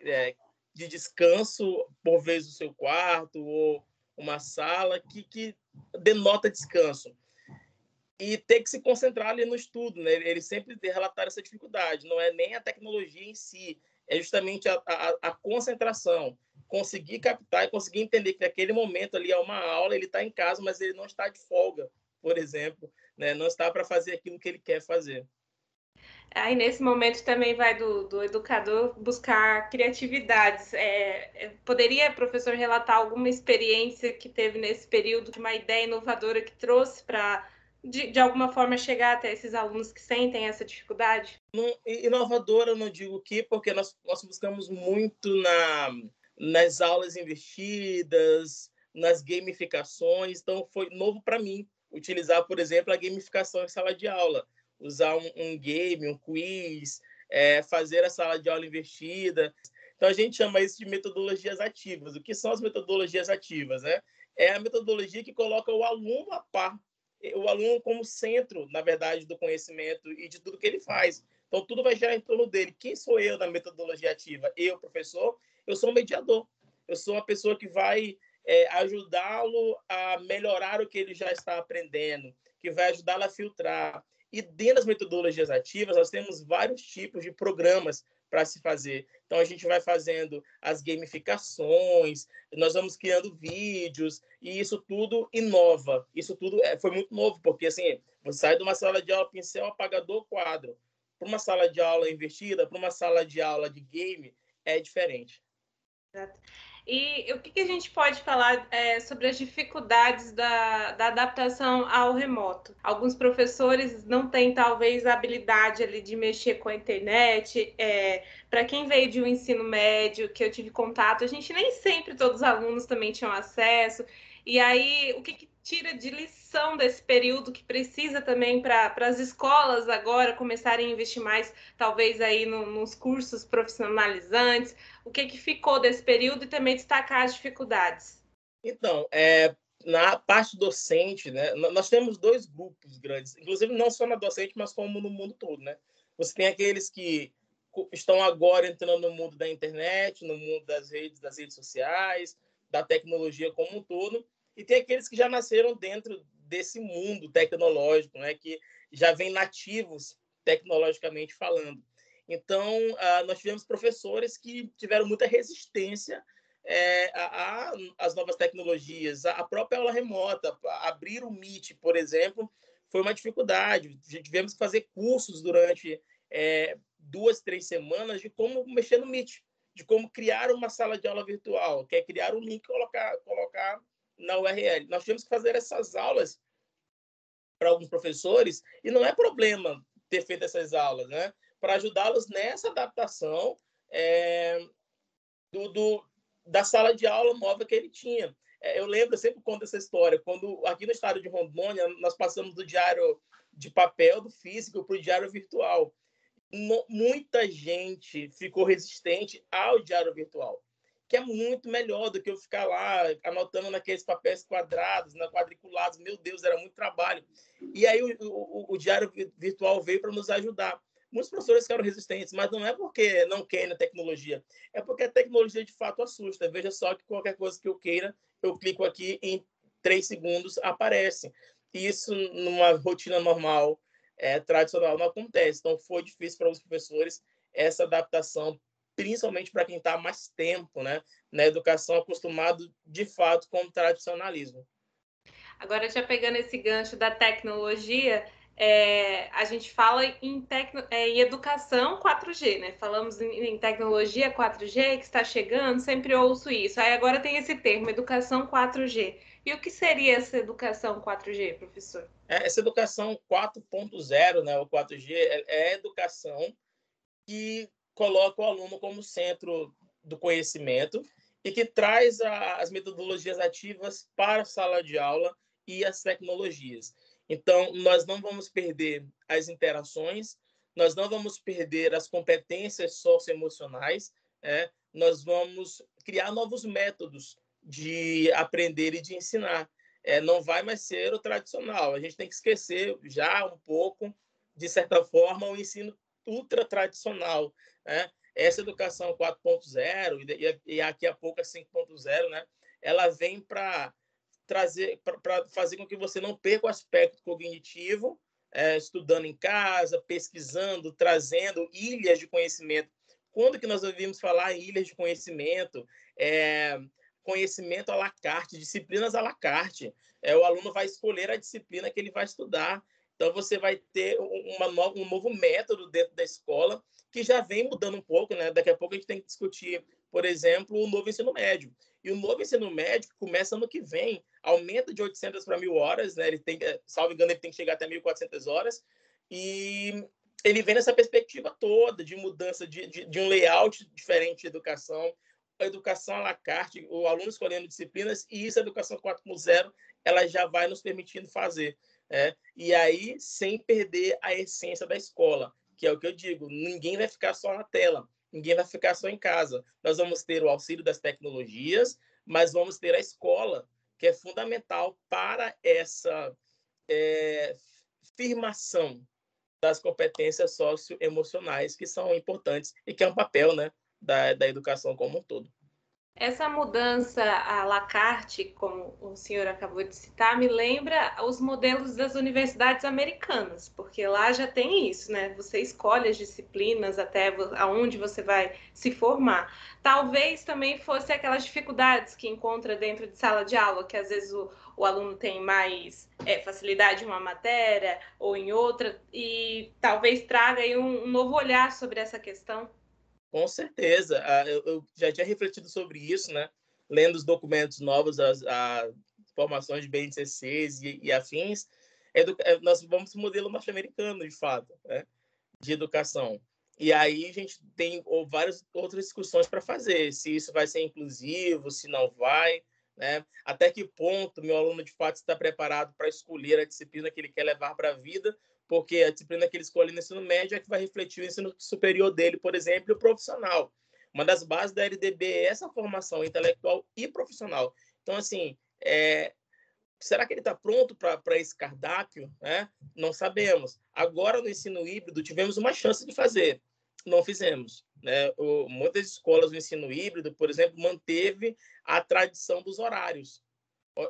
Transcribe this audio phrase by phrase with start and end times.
[0.00, 0.34] é,
[0.74, 3.86] de descanso, por vez do seu quarto ou
[4.16, 5.56] uma sala, que, que
[6.00, 7.16] denota descanso.
[8.18, 10.14] E ter que se concentrar ali no estudo, né?
[10.14, 12.08] Ele sempre relatar essa dificuldade.
[12.08, 16.36] Não é nem a tecnologia em si, é justamente a, a, a concentração
[16.68, 20.30] conseguir captar e conseguir entender que naquele momento ali é uma aula, ele está em
[20.30, 21.88] casa, mas ele não está de folga,
[22.20, 23.34] por exemplo, né?
[23.34, 25.26] não está para fazer aquilo que ele quer fazer.
[26.34, 30.74] Aí nesse momento também vai do, do educador buscar criatividades.
[30.74, 36.52] É, é, poderia, professor, relatar alguma experiência que teve nesse período, uma ideia inovadora que
[36.52, 37.48] trouxe para,
[37.82, 41.40] de, de alguma forma, chegar até esses alunos que sentem essa dificuldade?
[41.86, 45.90] Inovadora, eu não digo que, porque nós, nós buscamos muito na,
[46.38, 50.40] nas aulas investidas, nas gamificações.
[50.40, 54.46] Então, foi novo para mim utilizar, por exemplo, a gamificação em sala de aula.
[54.78, 57.00] Usar um, um game, um quiz,
[57.30, 59.54] é, fazer a sala de aula investida.
[59.96, 62.14] Então, a gente chama isso de metodologias ativas.
[62.14, 63.82] O que são as metodologias ativas?
[63.82, 64.02] Né?
[64.36, 66.78] É a metodologia que coloca o aluno a par,
[67.34, 71.24] o aluno como centro, na verdade, do conhecimento e de tudo que ele faz.
[71.48, 72.76] Então, tudo vai girar em torno dele.
[72.78, 74.52] Quem sou eu na metodologia ativa?
[74.56, 76.46] Eu, professor, eu sou um mediador.
[76.86, 81.58] Eu sou uma pessoa que vai é, ajudá-lo a melhorar o que ele já está
[81.58, 84.04] aprendendo, que vai ajudá-lo a filtrar.
[84.32, 89.06] E dentro das metodologias ativas, nós temos vários tipos de programas para se fazer.
[89.24, 96.06] Então, a gente vai fazendo as gamificações, nós vamos criando vídeos, e isso tudo inova.
[96.14, 99.30] Isso tudo é, foi muito novo, porque assim, você sai de uma sala de aula
[99.30, 100.76] pincel, apagador, quadro,
[101.18, 105.42] para uma sala de aula invertida, para uma sala de aula de game, é diferente.
[106.16, 106.38] Exato.
[106.86, 111.84] E o que, que, a gente pode falar é, sobre as dificuldades da, da, adaptação
[111.90, 112.76] ao remoto?
[112.82, 117.74] Alguns professores não têm, talvez, a habilidade ali de mexer com a internet.
[117.76, 121.72] É, Para quem veio de um ensino médio, que eu tive contato, a gente nem
[121.72, 124.04] sempre todos os alunos também tinham acesso.
[124.46, 129.18] E aí, o que, que tira de lição desse período que precisa também para as
[129.18, 134.76] escolas agora começarem a investir mais, talvez aí no, nos cursos profissionalizantes?
[135.06, 138.20] O que, que ficou desse período e também destacar as dificuldades?
[138.64, 144.16] Então, é, na parte docente, né, nós temos dois grupos grandes, inclusive não só na
[144.16, 145.78] docente, mas como no mundo todo, né?
[146.18, 147.32] Você tem aqueles que
[147.92, 152.36] estão agora entrando no mundo da internet, no mundo das redes, das redes sociais,
[152.68, 158.18] da tecnologia como um todo, e tem aqueles que já nasceram dentro desse mundo tecnológico,
[158.18, 158.58] né, que
[158.90, 161.80] já vêm nativos tecnologicamente falando.
[162.28, 166.24] Então, uh, nós tivemos professores que tiveram muita resistência
[166.66, 172.52] é, a, as novas tecnologias, a, a própria aula remota, abrir o Meet, por exemplo,
[172.90, 173.96] foi uma dificuldade.
[174.02, 179.42] Tivemos que fazer cursos durante é, duas, três semanas de como mexer no Meet,
[179.74, 183.16] de como criar uma sala de aula virtual, que é criar um link e colocar,
[183.18, 183.80] colocar
[184.18, 184.88] na URL.
[184.88, 186.40] Nós tivemos que fazer essas aulas
[187.58, 191.32] para alguns professores, e não é problema ter feito essas aulas, né?
[191.60, 193.58] Para ajudá-los nessa adaptação
[193.90, 194.58] é,
[195.50, 196.04] do, do,
[196.44, 198.36] da sala de aula nova que ele tinha.
[198.60, 202.16] É, eu lembro, eu sempre conto essa história, quando aqui no estado de Rondônia, nós
[202.16, 203.20] passamos do diário
[203.52, 205.94] de papel, do físico, para o diário virtual.
[206.88, 210.62] Muita gente ficou resistente ao diário virtual
[211.08, 215.98] que é muito melhor do que eu ficar lá anotando naqueles papéis quadrados, na quadriculados.
[215.98, 217.24] Meu Deus, era muito trabalho.
[217.60, 220.80] E aí o, o, o diário virtual veio para nos ajudar.
[221.10, 225.10] Muitos professores ficaram resistentes, mas não é porque não querem a tecnologia, é porque a
[225.10, 226.50] tecnologia de fato assusta.
[226.50, 229.46] Veja só que qualquer coisa que eu queira, eu clico aqui em
[229.80, 231.32] três segundos aparece.
[231.72, 233.80] E isso numa rotina normal,
[234.18, 235.60] é, tradicional, não acontece.
[235.60, 237.22] Então foi difícil para os professores
[237.54, 238.60] essa adaptação
[238.96, 244.66] principalmente para quem está mais tempo né, na educação, acostumado de fato com o tradicionalismo.
[245.58, 251.20] Agora, já pegando esse gancho da tecnologia, é, a gente fala em, tecno, é, em,
[251.20, 252.72] educação 4G, né?
[252.72, 256.80] Falamos em, em, tecnologia 4G que está chegando, sempre ouço isso.
[256.80, 259.18] Aí agora tem esse termo, educação 4G.
[259.44, 262.08] E o que seria essa educação 4G, professor?
[262.28, 266.56] É, essa educação 4.0, né, o 4G, é, é a educação
[267.26, 271.02] que coloca o aluno como centro do conhecimento
[271.44, 275.36] e que traz a, as metodologias ativas para a sala de aula
[275.66, 276.94] e as tecnologias.
[277.28, 280.36] Então, nós não vamos perder as interações,
[280.74, 288.94] nós não vamos perder as competências socioemocionais, é, nós vamos criar novos métodos de aprender
[288.94, 289.68] e de ensinar.
[290.04, 291.94] É, não vai mais ser o tradicional.
[291.94, 294.14] A gente tem que esquecer já um pouco,
[294.54, 297.52] de certa forma, o ensino ultra tradicional,
[297.84, 298.10] né?
[298.34, 302.46] Essa educação 4.0 e, e aqui a pouco a 5.0, né?
[302.82, 303.92] Ela vem para
[304.46, 308.20] trazer, para fazer com que você não perca o aspecto cognitivo,
[308.52, 312.88] é, estudando em casa, pesquisando, trazendo ilhas de conhecimento.
[313.32, 315.86] Quando que nós ouvimos falar em ilhas de conhecimento?
[316.18, 316.80] É,
[317.22, 319.92] conhecimento à la carte, disciplinas à la carte.
[320.22, 322.82] É, o aluno vai escolher a disciplina que ele vai estudar.
[323.16, 327.96] Então, você vai ter uma um novo método dentro da escola que já vem mudando
[327.96, 328.50] um pouco, né?
[328.52, 329.84] Daqui a pouco a gente tem que discutir,
[330.16, 331.70] por exemplo, o novo ensino médio.
[332.02, 336.16] E o novo ensino médio começa ano que vem, aumenta de 800 para 1.000 horas,
[336.16, 336.26] né?
[336.26, 338.82] Ele tem, salvo engano, ele tem que chegar até 1.400 horas.
[339.30, 340.02] E
[340.42, 345.14] ele vem nessa perspectiva toda de mudança de, de, de um layout diferente de educação,
[345.58, 349.70] a educação à la carte, o aluno escolhendo disciplinas, e isso, a educação 4.0,
[350.02, 351.76] ela já vai nos permitindo fazer.
[352.08, 356.48] É, e aí, sem perder a essência da escola, que é o que eu digo,
[356.48, 359.64] ninguém vai ficar só na tela, ninguém vai ficar só em casa.
[359.82, 364.98] Nós vamos ter o auxílio das tecnologias, mas vamos ter a escola, que é fundamental
[365.08, 366.36] para essa
[366.88, 367.56] é,
[368.16, 369.02] firmação
[369.60, 374.94] das competências socioemocionais que são importantes e que é um papel né, da, da educação
[374.94, 375.50] como um todo.
[376.18, 381.94] Essa mudança à la carte, como o senhor acabou de citar, me lembra os modelos
[381.94, 385.34] das universidades americanas, porque lá já tem isso, né?
[385.36, 389.54] Você escolhe as disciplinas até aonde você vai se formar.
[389.82, 394.32] Talvez também fosse aquelas dificuldades que encontra dentro de sala de aula, que às vezes
[394.32, 400.22] o, o aluno tem mais é, facilidade em uma matéria ou em outra, e talvez
[400.22, 402.70] traga aí um, um novo olhar sobre essa questão.
[403.30, 404.22] Com certeza.
[404.24, 406.48] Ah, eu, já tinha refletido sobre isso, né?
[406.88, 408.94] Lendo os documentos novos, as, as
[409.34, 411.68] formações de BNCCs e, e afins.
[412.14, 415.04] É, nós vamos para o modelo norte-americano, de fato, né?
[415.60, 416.40] de educação.
[416.78, 421.70] E aí a gente tem várias outras discussões para fazer, se isso vai ser inclusivo,
[421.70, 422.62] se não vai,
[422.96, 423.24] né?
[423.44, 427.32] Até que ponto meu aluno de fato está preparado para escolher a disciplina que ele
[427.32, 428.36] quer levar para a vida,
[428.68, 431.54] porque a disciplina que ele escolhe no ensino médio é que vai refletir o ensino
[431.58, 433.72] superior dele, por exemplo, o profissional.
[434.12, 437.74] Uma das bases da LDB é essa formação intelectual e profissional.
[438.02, 439.34] Então, assim, é...
[440.00, 442.32] será que ele está pronto para esse cardápio?
[442.40, 442.68] Né?
[442.94, 443.78] Não sabemos.
[443.92, 446.62] Agora, no ensino híbrido, tivemos uma chance de fazer.
[447.04, 447.84] Não fizemos.
[448.02, 448.32] Né?
[448.36, 453.42] O, muitas escolas do ensino híbrido, por exemplo, manteve a tradição dos horários.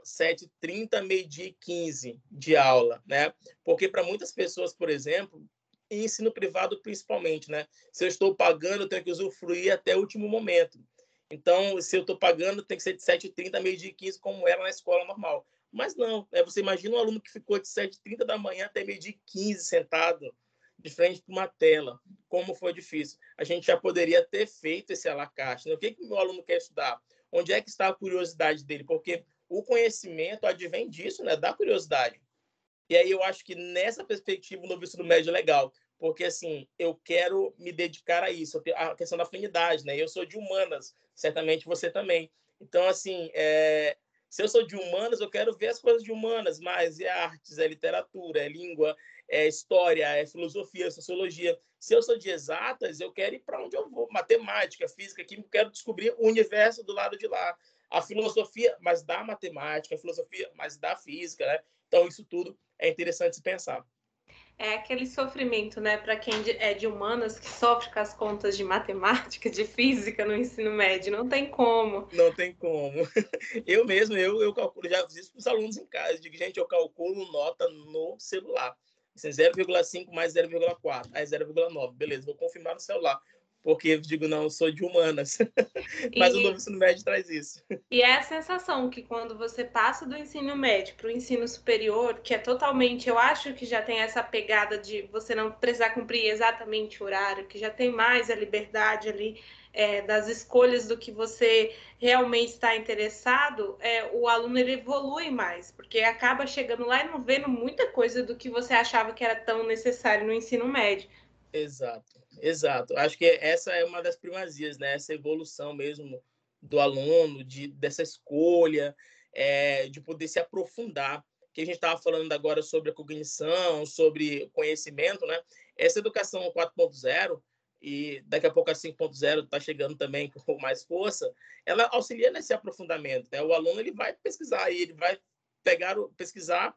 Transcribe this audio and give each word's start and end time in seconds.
7h30, 0.04 1.02
meio-dia 1.02 1.46
e 1.46 1.52
15 1.52 2.20
de 2.30 2.56
aula, 2.56 3.02
né? 3.06 3.32
Porque 3.64 3.88
para 3.88 4.02
muitas 4.02 4.32
pessoas, 4.32 4.72
por 4.72 4.90
exemplo, 4.90 5.44
em 5.90 6.04
ensino 6.04 6.32
privado 6.32 6.80
principalmente, 6.82 7.50
né? 7.50 7.66
Se 7.92 8.04
eu 8.04 8.08
estou 8.08 8.34
pagando, 8.34 8.82
eu 8.82 8.88
tenho 8.88 9.04
que 9.04 9.10
usufruir 9.10 9.72
até 9.72 9.96
o 9.96 10.00
último 10.00 10.28
momento. 10.28 10.78
Então, 11.30 11.80
se 11.80 11.96
eu 11.96 12.02
estou 12.02 12.16
pagando, 12.16 12.62
tem 12.62 12.76
que 12.76 12.82
ser 12.82 12.94
de 12.94 13.02
7h30 13.02 13.56
a 13.56 13.60
meio-dia 13.60 13.90
e 13.90 13.94
15, 13.94 14.20
como 14.20 14.46
era 14.46 14.62
na 14.62 14.70
escola 14.70 15.04
normal. 15.04 15.46
Mas 15.72 15.96
não, 15.96 16.26
né? 16.32 16.42
você 16.42 16.60
imagina 16.60 16.96
um 16.96 16.98
aluno 16.98 17.20
que 17.20 17.30
ficou 17.30 17.58
de 17.58 17.66
7h30 17.66 18.24
da 18.24 18.38
manhã 18.38 18.66
até 18.66 18.84
meio-dia 18.84 19.10
e 19.10 19.20
15 19.26 19.64
sentado 19.64 20.34
de 20.78 20.90
frente 20.90 21.22
para 21.22 21.32
uma 21.32 21.48
tela. 21.48 22.00
Como 22.28 22.54
foi 22.54 22.72
difícil. 22.72 23.18
A 23.36 23.44
gente 23.44 23.66
já 23.66 23.76
poderia 23.76 24.24
ter 24.24 24.46
feito 24.46 24.92
esse 24.92 25.08
alacarte. 25.08 25.68
Né? 25.68 25.74
O 25.74 25.78
que, 25.78 25.92
que 25.92 26.02
o 26.02 26.08
meu 26.08 26.18
aluno 26.18 26.42
quer 26.42 26.58
estudar? 26.58 27.00
Onde 27.30 27.52
é 27.52 27.60
que 27.60 27.68
está 27.68 27.88
a 27.88 27.94
curiosidade 27.94 28.64
dele? 28.64 28.84
Porque 28.84 29.24
o 29.48 29.62
conhecimento 29.62 30.46
advém 30.46 30.88
disso, 30.88 31.22
né? 31.24 31.36
da 31.36 31.52
curiosidade. 31.52 32.20
E 32.88 32.96
aí 32.96 33.10
eu 33.10 33.22
acho 33.22 33.44
que 33.44 33.54
nessa 33.54 34.04
perspectiva 34.04 34.62
o 34.62 34.68
novo 34.68 34.84
ensino 34.84 35.04
médio 35.04 35.30
é 35.30 35.32
legal, 35.32 35.72
porque 35.98 36.24
assim, 36.24 36.68
eu 36.78 36.94
quero 36.94 37.54
me 37.58 37.72
dedicar 37.72 38.22
a 38.22 38.30
isso, 38.30 38.62
a 38.76 38.94
questão 38.94 39.18
da 39.18 39.24
afinidade, 39.24 39.84
né? 39.84 39.96
Eu 39.96 40.08
sou 40.08 40.24
de 40.24 40.36
humanas, 40.36 40.94
certamente 41.14 41.64
você 41.64 41.90
também. 41.90 42.30
Então, 42.60 42.86
assim, 42.86 43.30
é... 43.34 43.96
se 44.28 44.42
eu 44.42 44.48
sou 44.48 44.66
de 44.66 44.76
humanas, 44.76 45.20
eu 45.20 45.30
quero 45.30 45.56
ver 45.56 45.68
as 45.68 45.80
coisas 45.80 46.02
de 46.02 46.12
humanas, 46.12 46.60
mas 46.60 47.00
é 47.00 47.08
artes, 47.08 47.58
é 47.58 47.66
literatura, 47.66 48.40
é 48.40 48.48
língua, 48.48 48.96
é 49.28 49.48
história, 49.48 50.06
é 50.16 50.26
filosofia, 50.26 50.86
é 50.86 50.90
sociologia. 50.90 51.58
Se 51.78 51.94
eu 51.94 52.02
sou 52.02 52.16
de 52.18 52.30
exatas, 52.30 53.00
eu 53.00 53.12
quero 53.12 53.34
ir 53.34 53.40
para 53.40 53.62
onde 53.62 53.76
eu 53.76 53.88
vou, 53.90 54.08
matemática, 54.10 54.88
física, 54.88 55.24
química, 55.24 55.48
quero 55.50 55.70
descobrir 55.70 56.14
o 56.18 56.26
universo 56.26 56.84
do 56.84 56.92
lado 56.92 57.18
de 57.18 57.26
lá. 57.26 57.56
A 57.90 58.02
filosofia, 58.02 58.76
mas 58.80 59.02
da 59.02 59.22
matemática, 59.22 59.94
a 59.94 59.98
filosofia, 59.98 60.50
mas 60.54 60.76
da 60.76 60.96
física, 60.96 61.46
né? 61.46 61.60
Então, 61.86 62.06
isso 62.06 62.24
tudo 62.24 62.58
é 62.78 62.88
interessante 62.88 63.36
se 63.36 63.42
pensar. 63.42 63.84
É 64.58 64.72
aquele 64.74 65.06
sofrimento, 65.06 65.82
né, 65.82 65.98
para 65.98 66.16
quem 66.16 66.32
é 66.58 66.72
de 66.72 66.86
humanas 66.86 67.38
que 67.38 67.46
sofre 67.46 67.92
com 67.92 68.00
as 68.00 68.14
contas 68.14 68.56
de 68.56 68.64
matemática, 68.64 69.50
de 69.50 69.66
física 69.66 70.24
no 70.24 70.34
ensino 70.34 70.70
médio, 70.70 71.12
não 71.12 71.28
tem 71.28 71.50
como. 71.50 72.08
Não 72.12 72.32
tem 72.34 72.54
como. 72.54 72.94
Eu 73.66 73.84
mesmo, 73.84 74.16
eu, 74.16 74.40
eu 74.42 74.54
calculo, 74.54 74.88
já 74.88 75.06
fiz 75.06 75.16
isso 75.16 75.32
para 75.32 75.38
os 75.40 75.46
alunos 75.46 75.76
em 75.76 75.86
casa, 75.86 76.18
digo, 76.18 76.36
gente, 76.36 76.58
eu 76.58 76.66
calculo 76.66 77.30
nota 77.30 77.68
no 77.68 78.16
celular. 78.18 78.74
0,5 79.16 80.08
é 80.10 80.14
mais 80.14 80.34
0,4, 80.34 81.10
aí 81.12 81.24
0,9, 81.24 81.94
beleza, 81.94 82.26
vou 82.26 82.36
confirmar 82.36 82.74
no 82.74 82.80
celular 82.80 83.20
porque 83.66 83.88
eu 83.88 84.00
digo, 84.00 84.28
não, 84.28 84.44
eu 84.44 84.50
sou 84.50 84.70
de 84.70 84.84
humanas. 84.84 85.38
Mas 86.16 86.32
e, 86.32 86.36
o 86.36 86.40
novo 86.40 86.54
ensino 86.54 86.78
médio 86.78 87.02
traz 87.02 87.28
isso. 87.28 87.64
E 87.90 88.00
é 88.00 88.14
a 88.14 88.22
sensação 88.22 88.88
que 88.88 89.02
quando 89.02 89.36
você 89.36 89.64
passa 89.64 90.06
do 90.06 90.16
ensino 90.16 90.54
médio 90.54 90.94
para 90.94 91.08
o 91.08 91.10
ensino 91.10 91.48
superior, 91.48 92.20
que 92.20 92.32
é 92.32 92.38
totalmente, 92.38 93.08
eu 93.08 93.18
acho 93.18 93.54
que 93.54 93.66
já 93.66 93.82
tem 93.82 93.98
essa 93.98 94.22
pegada 94.22 94.78
de 94.78 95.02
você 95.10 95.34
não 95.34 95.50
precisar 95.50 95.90
cumprir 95.90 96.26
exatamente 96.26 97.02
o 97.02 97.06
horário, 97.06 97.48
que 97.48 97.58
já 97.58 97.68
tem 97.68 97.90
mais 97.90 98.30
a 98.30 98.36
liberdade 98.36 99.08
ali 99.08 99.42
é, 99.72 100.00
das 100.00 100.28
escolhas 100.28 100.86
do 100.86 100.96
que 100.96 101.10
você 101.10 101.74
realmente 101.98 102.52
está 102.52 102.76
interessado, 102.76 103.76
é, 103.80 104.08
o 104.12 104.28
aluno 104.28 104.56
ele 104.60 104.74
evolui 104.74 105.28
mais, 105.28 105.72
porque 105.72 105.98
acaba 105.98 106.46
chegando 106.46 106.86
lá 106.86 107.02
e 107.02 107.08
não 107.08 107.20
vendo 107.20 107.48
muita 107.48 107.88
coisa 107.88 108.22
do 108.22 108.36
que 108.36 108.48
você 108.48 108.74
achava 108.74 109.12
que 109.12 109.24
era 109.24 109.34
tão 109.34 109.66
necessário 109.66 110.24
no 110.24 110.32
ensino 110.32 110.68
médio. 110.68 111.10
Exato. 111.52 112.25
Exato. 112.40 112.96
Acho 112.96 113.16
que 113.16 113.24
essa 113.40 113.72
é 113.72 113.84
uma 113.84 114.02
das 114.02 114.16
primazias, 114.16 114.78
né? 114.78 114.94
Essa 114.94 115.14
evolução 115.14 115.74
mesmo 115.74 116.22
do 116.60 116.80
aluno, 116.80 117.44
de, 117.44 117.68
dessa 117.68 118.02
escolha, 118.02 118.94
é, 119.32 119.88
de 119.88 120.00
poder 120.00 120.28
se 120.28 120.38
aprofundar. 120.38 121.24
Que 121.52 121.62
a 121.62 121.64
gente 121.64 121.76
estava 121.76 122.00
falando 122.00 122.30
agora 122.32 122.62
sobre 122.62 122.90
a 122.90 122.94
cognição, 122.94 123.86
sobre 123.86 124.50
conhecimento, 124.52 125.26
né? 125.26 125.40
Essa 125.76 125.98
educação 125.98 126.52
4.0 126.52 127.40
e 127.80 128.22
daqui 128.26 128.46
a 128.46 128.50
pouco 128.50 128.70
a 128.70 128.74
5.0 128.74 129.44
está 129.44 129.60
chegando 129.60 129.96
também 129.96 130.30
com 130.44 130.58
mais 130.58 130.84
força, 130.84 131.32
ela 131.64 131.88
auxilia 131.92 132.30
nesse 132.30 132.52
aprofundamento. 132.52 133.28
Né? 133.30 133.42
O 133.42 133.52
aluno 133.52 133.80
ele 133.80 133.92
vai 133.92 134.14
pesquisar, 134.14 134.70
ele 134.70 134.92
vai 134.94 135.18
pegar, 135.62 135.96
pesquisar 136.16 136.74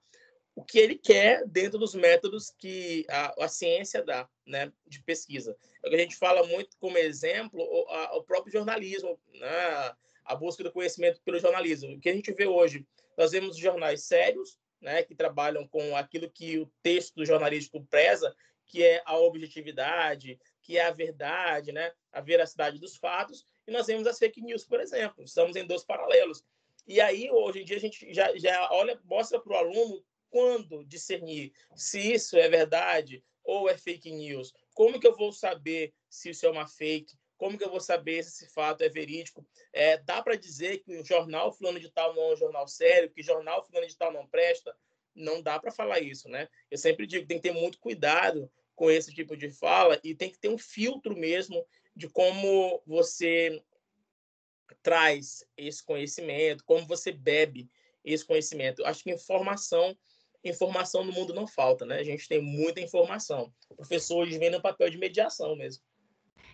o 0.55 0.63
que 0.63 0.77
ele 0.77 0.95
quer 0.95 1.45
dentro 1.47 1.79
dos 1.79 1.95
métodos 1.95 2.51
que 2.57 3.05
a, 3.09 3.45
a 3.45 3.47
ciência 3.47 4.03
dá, 4.03 4.27
né, 4.45 4.71
de 4.87 5.01
pesquisa. 5.03 5.55
É 5.85 5.95
a 5.95 5.97
gente 5.97 6.15
fala 6.15 6.45
muito 6.47 6.75
como 6.79 6.97
exemplo 6.97 7.61
o, 7.61 7.89
a, 7.89 8.17
o 8.17 8.23
próprio 8.23 8.51
jornalismo, 8.51 9.19
né, 9.35 9.95
a 10.25 10.35
busca 10.35 10.63
do 10.63 10.71
conhecimento 10.71 11.21
pelo 11.21 11.39
jornalismo. 11.39 11.95
O 11.95 11.99
que 11.99 12.09
a 12.09 12.13
gente 12.13 12.33
vê 12.33 12.45
hoje, 12.45 12.85
nós 13.17 13.31
vemos 13.31 13.57
jornais 13.57 14.03
sérios, 14.03 14.59
né, 14.81 15.03
que 15.03 15.15
trabalham 15.15 15.67
com 15.67 15.95
aquilo 15.95 16.29
que 16.29 16.57
o 16.57 16.71
texto 16.81 17.25
jornalístico 17.25 17.85
preza, 17.85 18.35
que 18.65 18.83
é 18.83 19.01
a 19.05 19.17
objetividade, 19.17 20.39
que 20.61 20.77
é 20.77 20.85
a 20.85 20.91
verdade, 20.91 21.71
né, 21.71 21.91
a 22.11 22.21
veracidade 22.21 22.79
dos 22.79 22.95
fatos, 22.95 23.43
e 23.67 23.71
nós 23.71 23.87
vemos 23.87 24.05
as 24.07 24.19
fake 24.19 24.41
news, 24.41 24.63
por 24.63 24.79
exemplo. 24.79 25.23
Estamos 25.23 25.55
em 25.55 25.65
dois 25.65 25.83
paralelos. 25.83 26.43
E 26.87 26.99
aí, 26.99 27.29
hoje 27.31 27.61
em 27.61 27.65
dia, 27.65 27.77
a 27.77 27.79
gente 27.79 28.13
já, 28.13 28.35
já 28.37 28.69
olha, 28.71 28.99
mostra 29.05 29.39
para 29.39 29.53
o 29.53 29.57
aluno 29.57 30.03
quando 30.29 30.83
discernir 30.85 31.51
se 31.75 31.99
isso 31.99 32.37
é 32.37 32.47
verdade 32.47 33.23
ou 33.43 33.69
é 33.69 33.77
fake 33.77 34.11
news? 34.11 34.53
Como 34.73 34.99
que 34.99 35.07
eu 35.07 35.15
vou 35.15 35.31
saber 35.31 35.93
se 36.09 36.29
isso 36.29 36.45
é 36.45 36.49
uma 36.49 36.67
fake? 36.67 37.17
Como 37.37 37.57
que 37.57 37.63
eu 37.63 37.69
vou 37.69 37.79
saber 37.79 38.23
se 38.23 38.29
esse 38.29 38.53
fato 38.53 38.83
é 38.83 38.89
verídico? 38.89 39.45
É, 39.71 39.97
dá 39.97 40.21
para 40.21 40.35
dizer 40.35 40.79
que 40.79 40.97
o 40.97 41.05
jornal 41.05 41.51
fulano 41.53 41.79
de 41.79 41.89
tal 41.89 42.13
não 42.13 42.23
é 42.23 42.33
um 42.33 42.37
jornal 42.37 42.67
sério, 42.67 43.09
que 43.09 43.23
jornal 43.23 43.65
fulano 43.65 43.87
de 43.87 43.97
tal 43.97 44.11
não 44.11 44.27
presta? 44.27 44.75
Não 45.15 45.41
dá 45.41 45.59
para 45.59 45.71
falar 45.71 45.99
isso, 45.99 46.27
né? 46.29 46.47
Eu 46.69 46.77
sempre 46.77 47.07
digo, 47.07 47.25
tem 47.25 47.37
que 47.37 47.49
ter 47.49 47.53
muito 47.53 47.79
cuidado 47.79 48.51
com 48.75 48.89
esse 48.91 49.13
tipo 49.13 49.35
de 49.35 49.49
fala 49.49 49.99
e 50.03 50.13
tem 50.13 50.29
que 50.29 50.37
ter 50.37 50.49
um 50.49 50.57
filtro 50.57 51.15
mesmo 51.15 51.65
de 51.95 52.07
como 52.07 52.81
você 52.85 53.61
traz 54.81 55.43
esse 55.57 55.83
conhecimento, 55.83 56.63
como 56.63 56.85
você 56.87 57.11
bebe 57.11 57.69
esse 58.03 58.25
conhecimento. 58.25 58.85
Acho 58.85 59.03
que 59.03 59.11
informação 59.11 59.97
informação 60.43 61.03
no 61.03 61.11
mundo 61.11 61.33
não 61.33 61.47
falta, 61.47 61.85
né? 61.85 61.99
A 61.99 62.03
gente 62.03 62.27
tem 62.27 62.41
muita 62.41 62.79
informação. 62.79 63.51
O 63.69 63.75
professor 63.75 64.19
hoje 64.19 64.37
vem 64.37 64.49
no 64.49 64.61
papel 64.61 64.89
de 64.89 64.97
mediação 64.97 65.55
mesmo. 65.55 65.83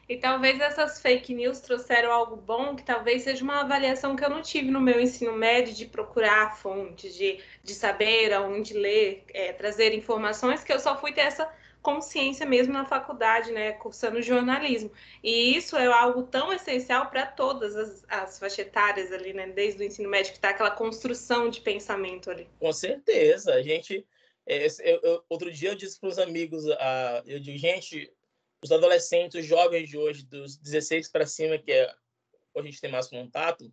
E 0.07 0.17
talvez 0.17 0.59
essas 0.59 1.01
fake 1.01 1.33
news 1.33 1.59
trouxeram 1.59 2.11
algo 2.11 2.35
bom, 2.35 2.75
que 2.75 2.83
talvez 2.83 3.23
seja 3.23 3.43
uma 3.43 3.61
avaliação 3.61 4.15
que 4.15 4.23
eu 4.23 4.29
não 4.29 4.41
tive 4.41 4.69
no 4.69 4.79
meu 4.79 5.01
ensino 5.01 5.33
médio, 5.33 5.73
de 5.73 5.87
procurar 5.87 6.55
fontes, 6.57 7.15
de, 7.15 7.39
de 7.63 7.73
saber 7.73 8.31
aonde 8.31 8.75
ler, 8.75 9.23
é, 9.33 9.51
trazer 9.51 9.95
informações, 9.95 10.63
que 10.63 10.71
eu 10.71 10.79
só 10.79 10.99
fui 10.99 11.11
ter 11.11 11.21
essa 11.21 11.51
consciência 11.85 12.47
mesmo 12.47 12.73
na 12.73 12.83
faculdade, 12.83 13.51
né, 13.51 13.73
cursando 13.73 14.19
jornalismo. 14.19 14.91
E 15.23 15.55
isso 15.55 15.77
é 15.77 15.85
algo 15.85 16.23
tão 16.23 16.51
essencial 16.51 17.11
para 17.11 17.27
todas 17.27 17.75
as, 17.75 18.03
as 18.09 18.39
faixas 18.39 18.59
etárias 18.59 19.11
ali, 19.11 19.33
né, 19.33 19.47
desde 19.49 19.83
o 19.83 19.85
ensino 19.85 20.09
médio, 20.09 20.31
que 20.31 20.39
está 20.39 20.49
aquela 20.49 20.71
construção 20.71 21.47
de 21.47 21.61
pensamento 21.61 22.31
ali. 22.31 22.49
Com 22.59 22.73
certeza. 22.73 23.53
A 23.53 23.61
gente. 23.61 24.03
É, 24.47 24.65
eu, 24.65 24.99
eu, 25.01 25.23
outro 25.29 25.51
dia 25.51 25.69
eu 25.69 25.75
disse 25.75 25.99
para 25.99 26.09
os 26.09 26.19
amigos, 26.19 26.65
uh, 26.65 27.21
eu 27.25 27.39
digo, 27.39 27.57
gente, 27.57 28.11
os 28.63 28.71
adolescentes, 28.71 29.39
os 29.39 29.45
jovens 29.45 29.89
de 29.89 29.97
hoje, 29.97 30.25
dos 30.25 30.57
16 30.57 31.09
para 31.09 31.25
cima, 31.25 31.57
que 31.57 31.71
é 31.71 31.91
a 32.55 32.61
gente 32.61 32.79
tem 32.79 32.91
mais 32.91 33.07
contato, 33.07 33.71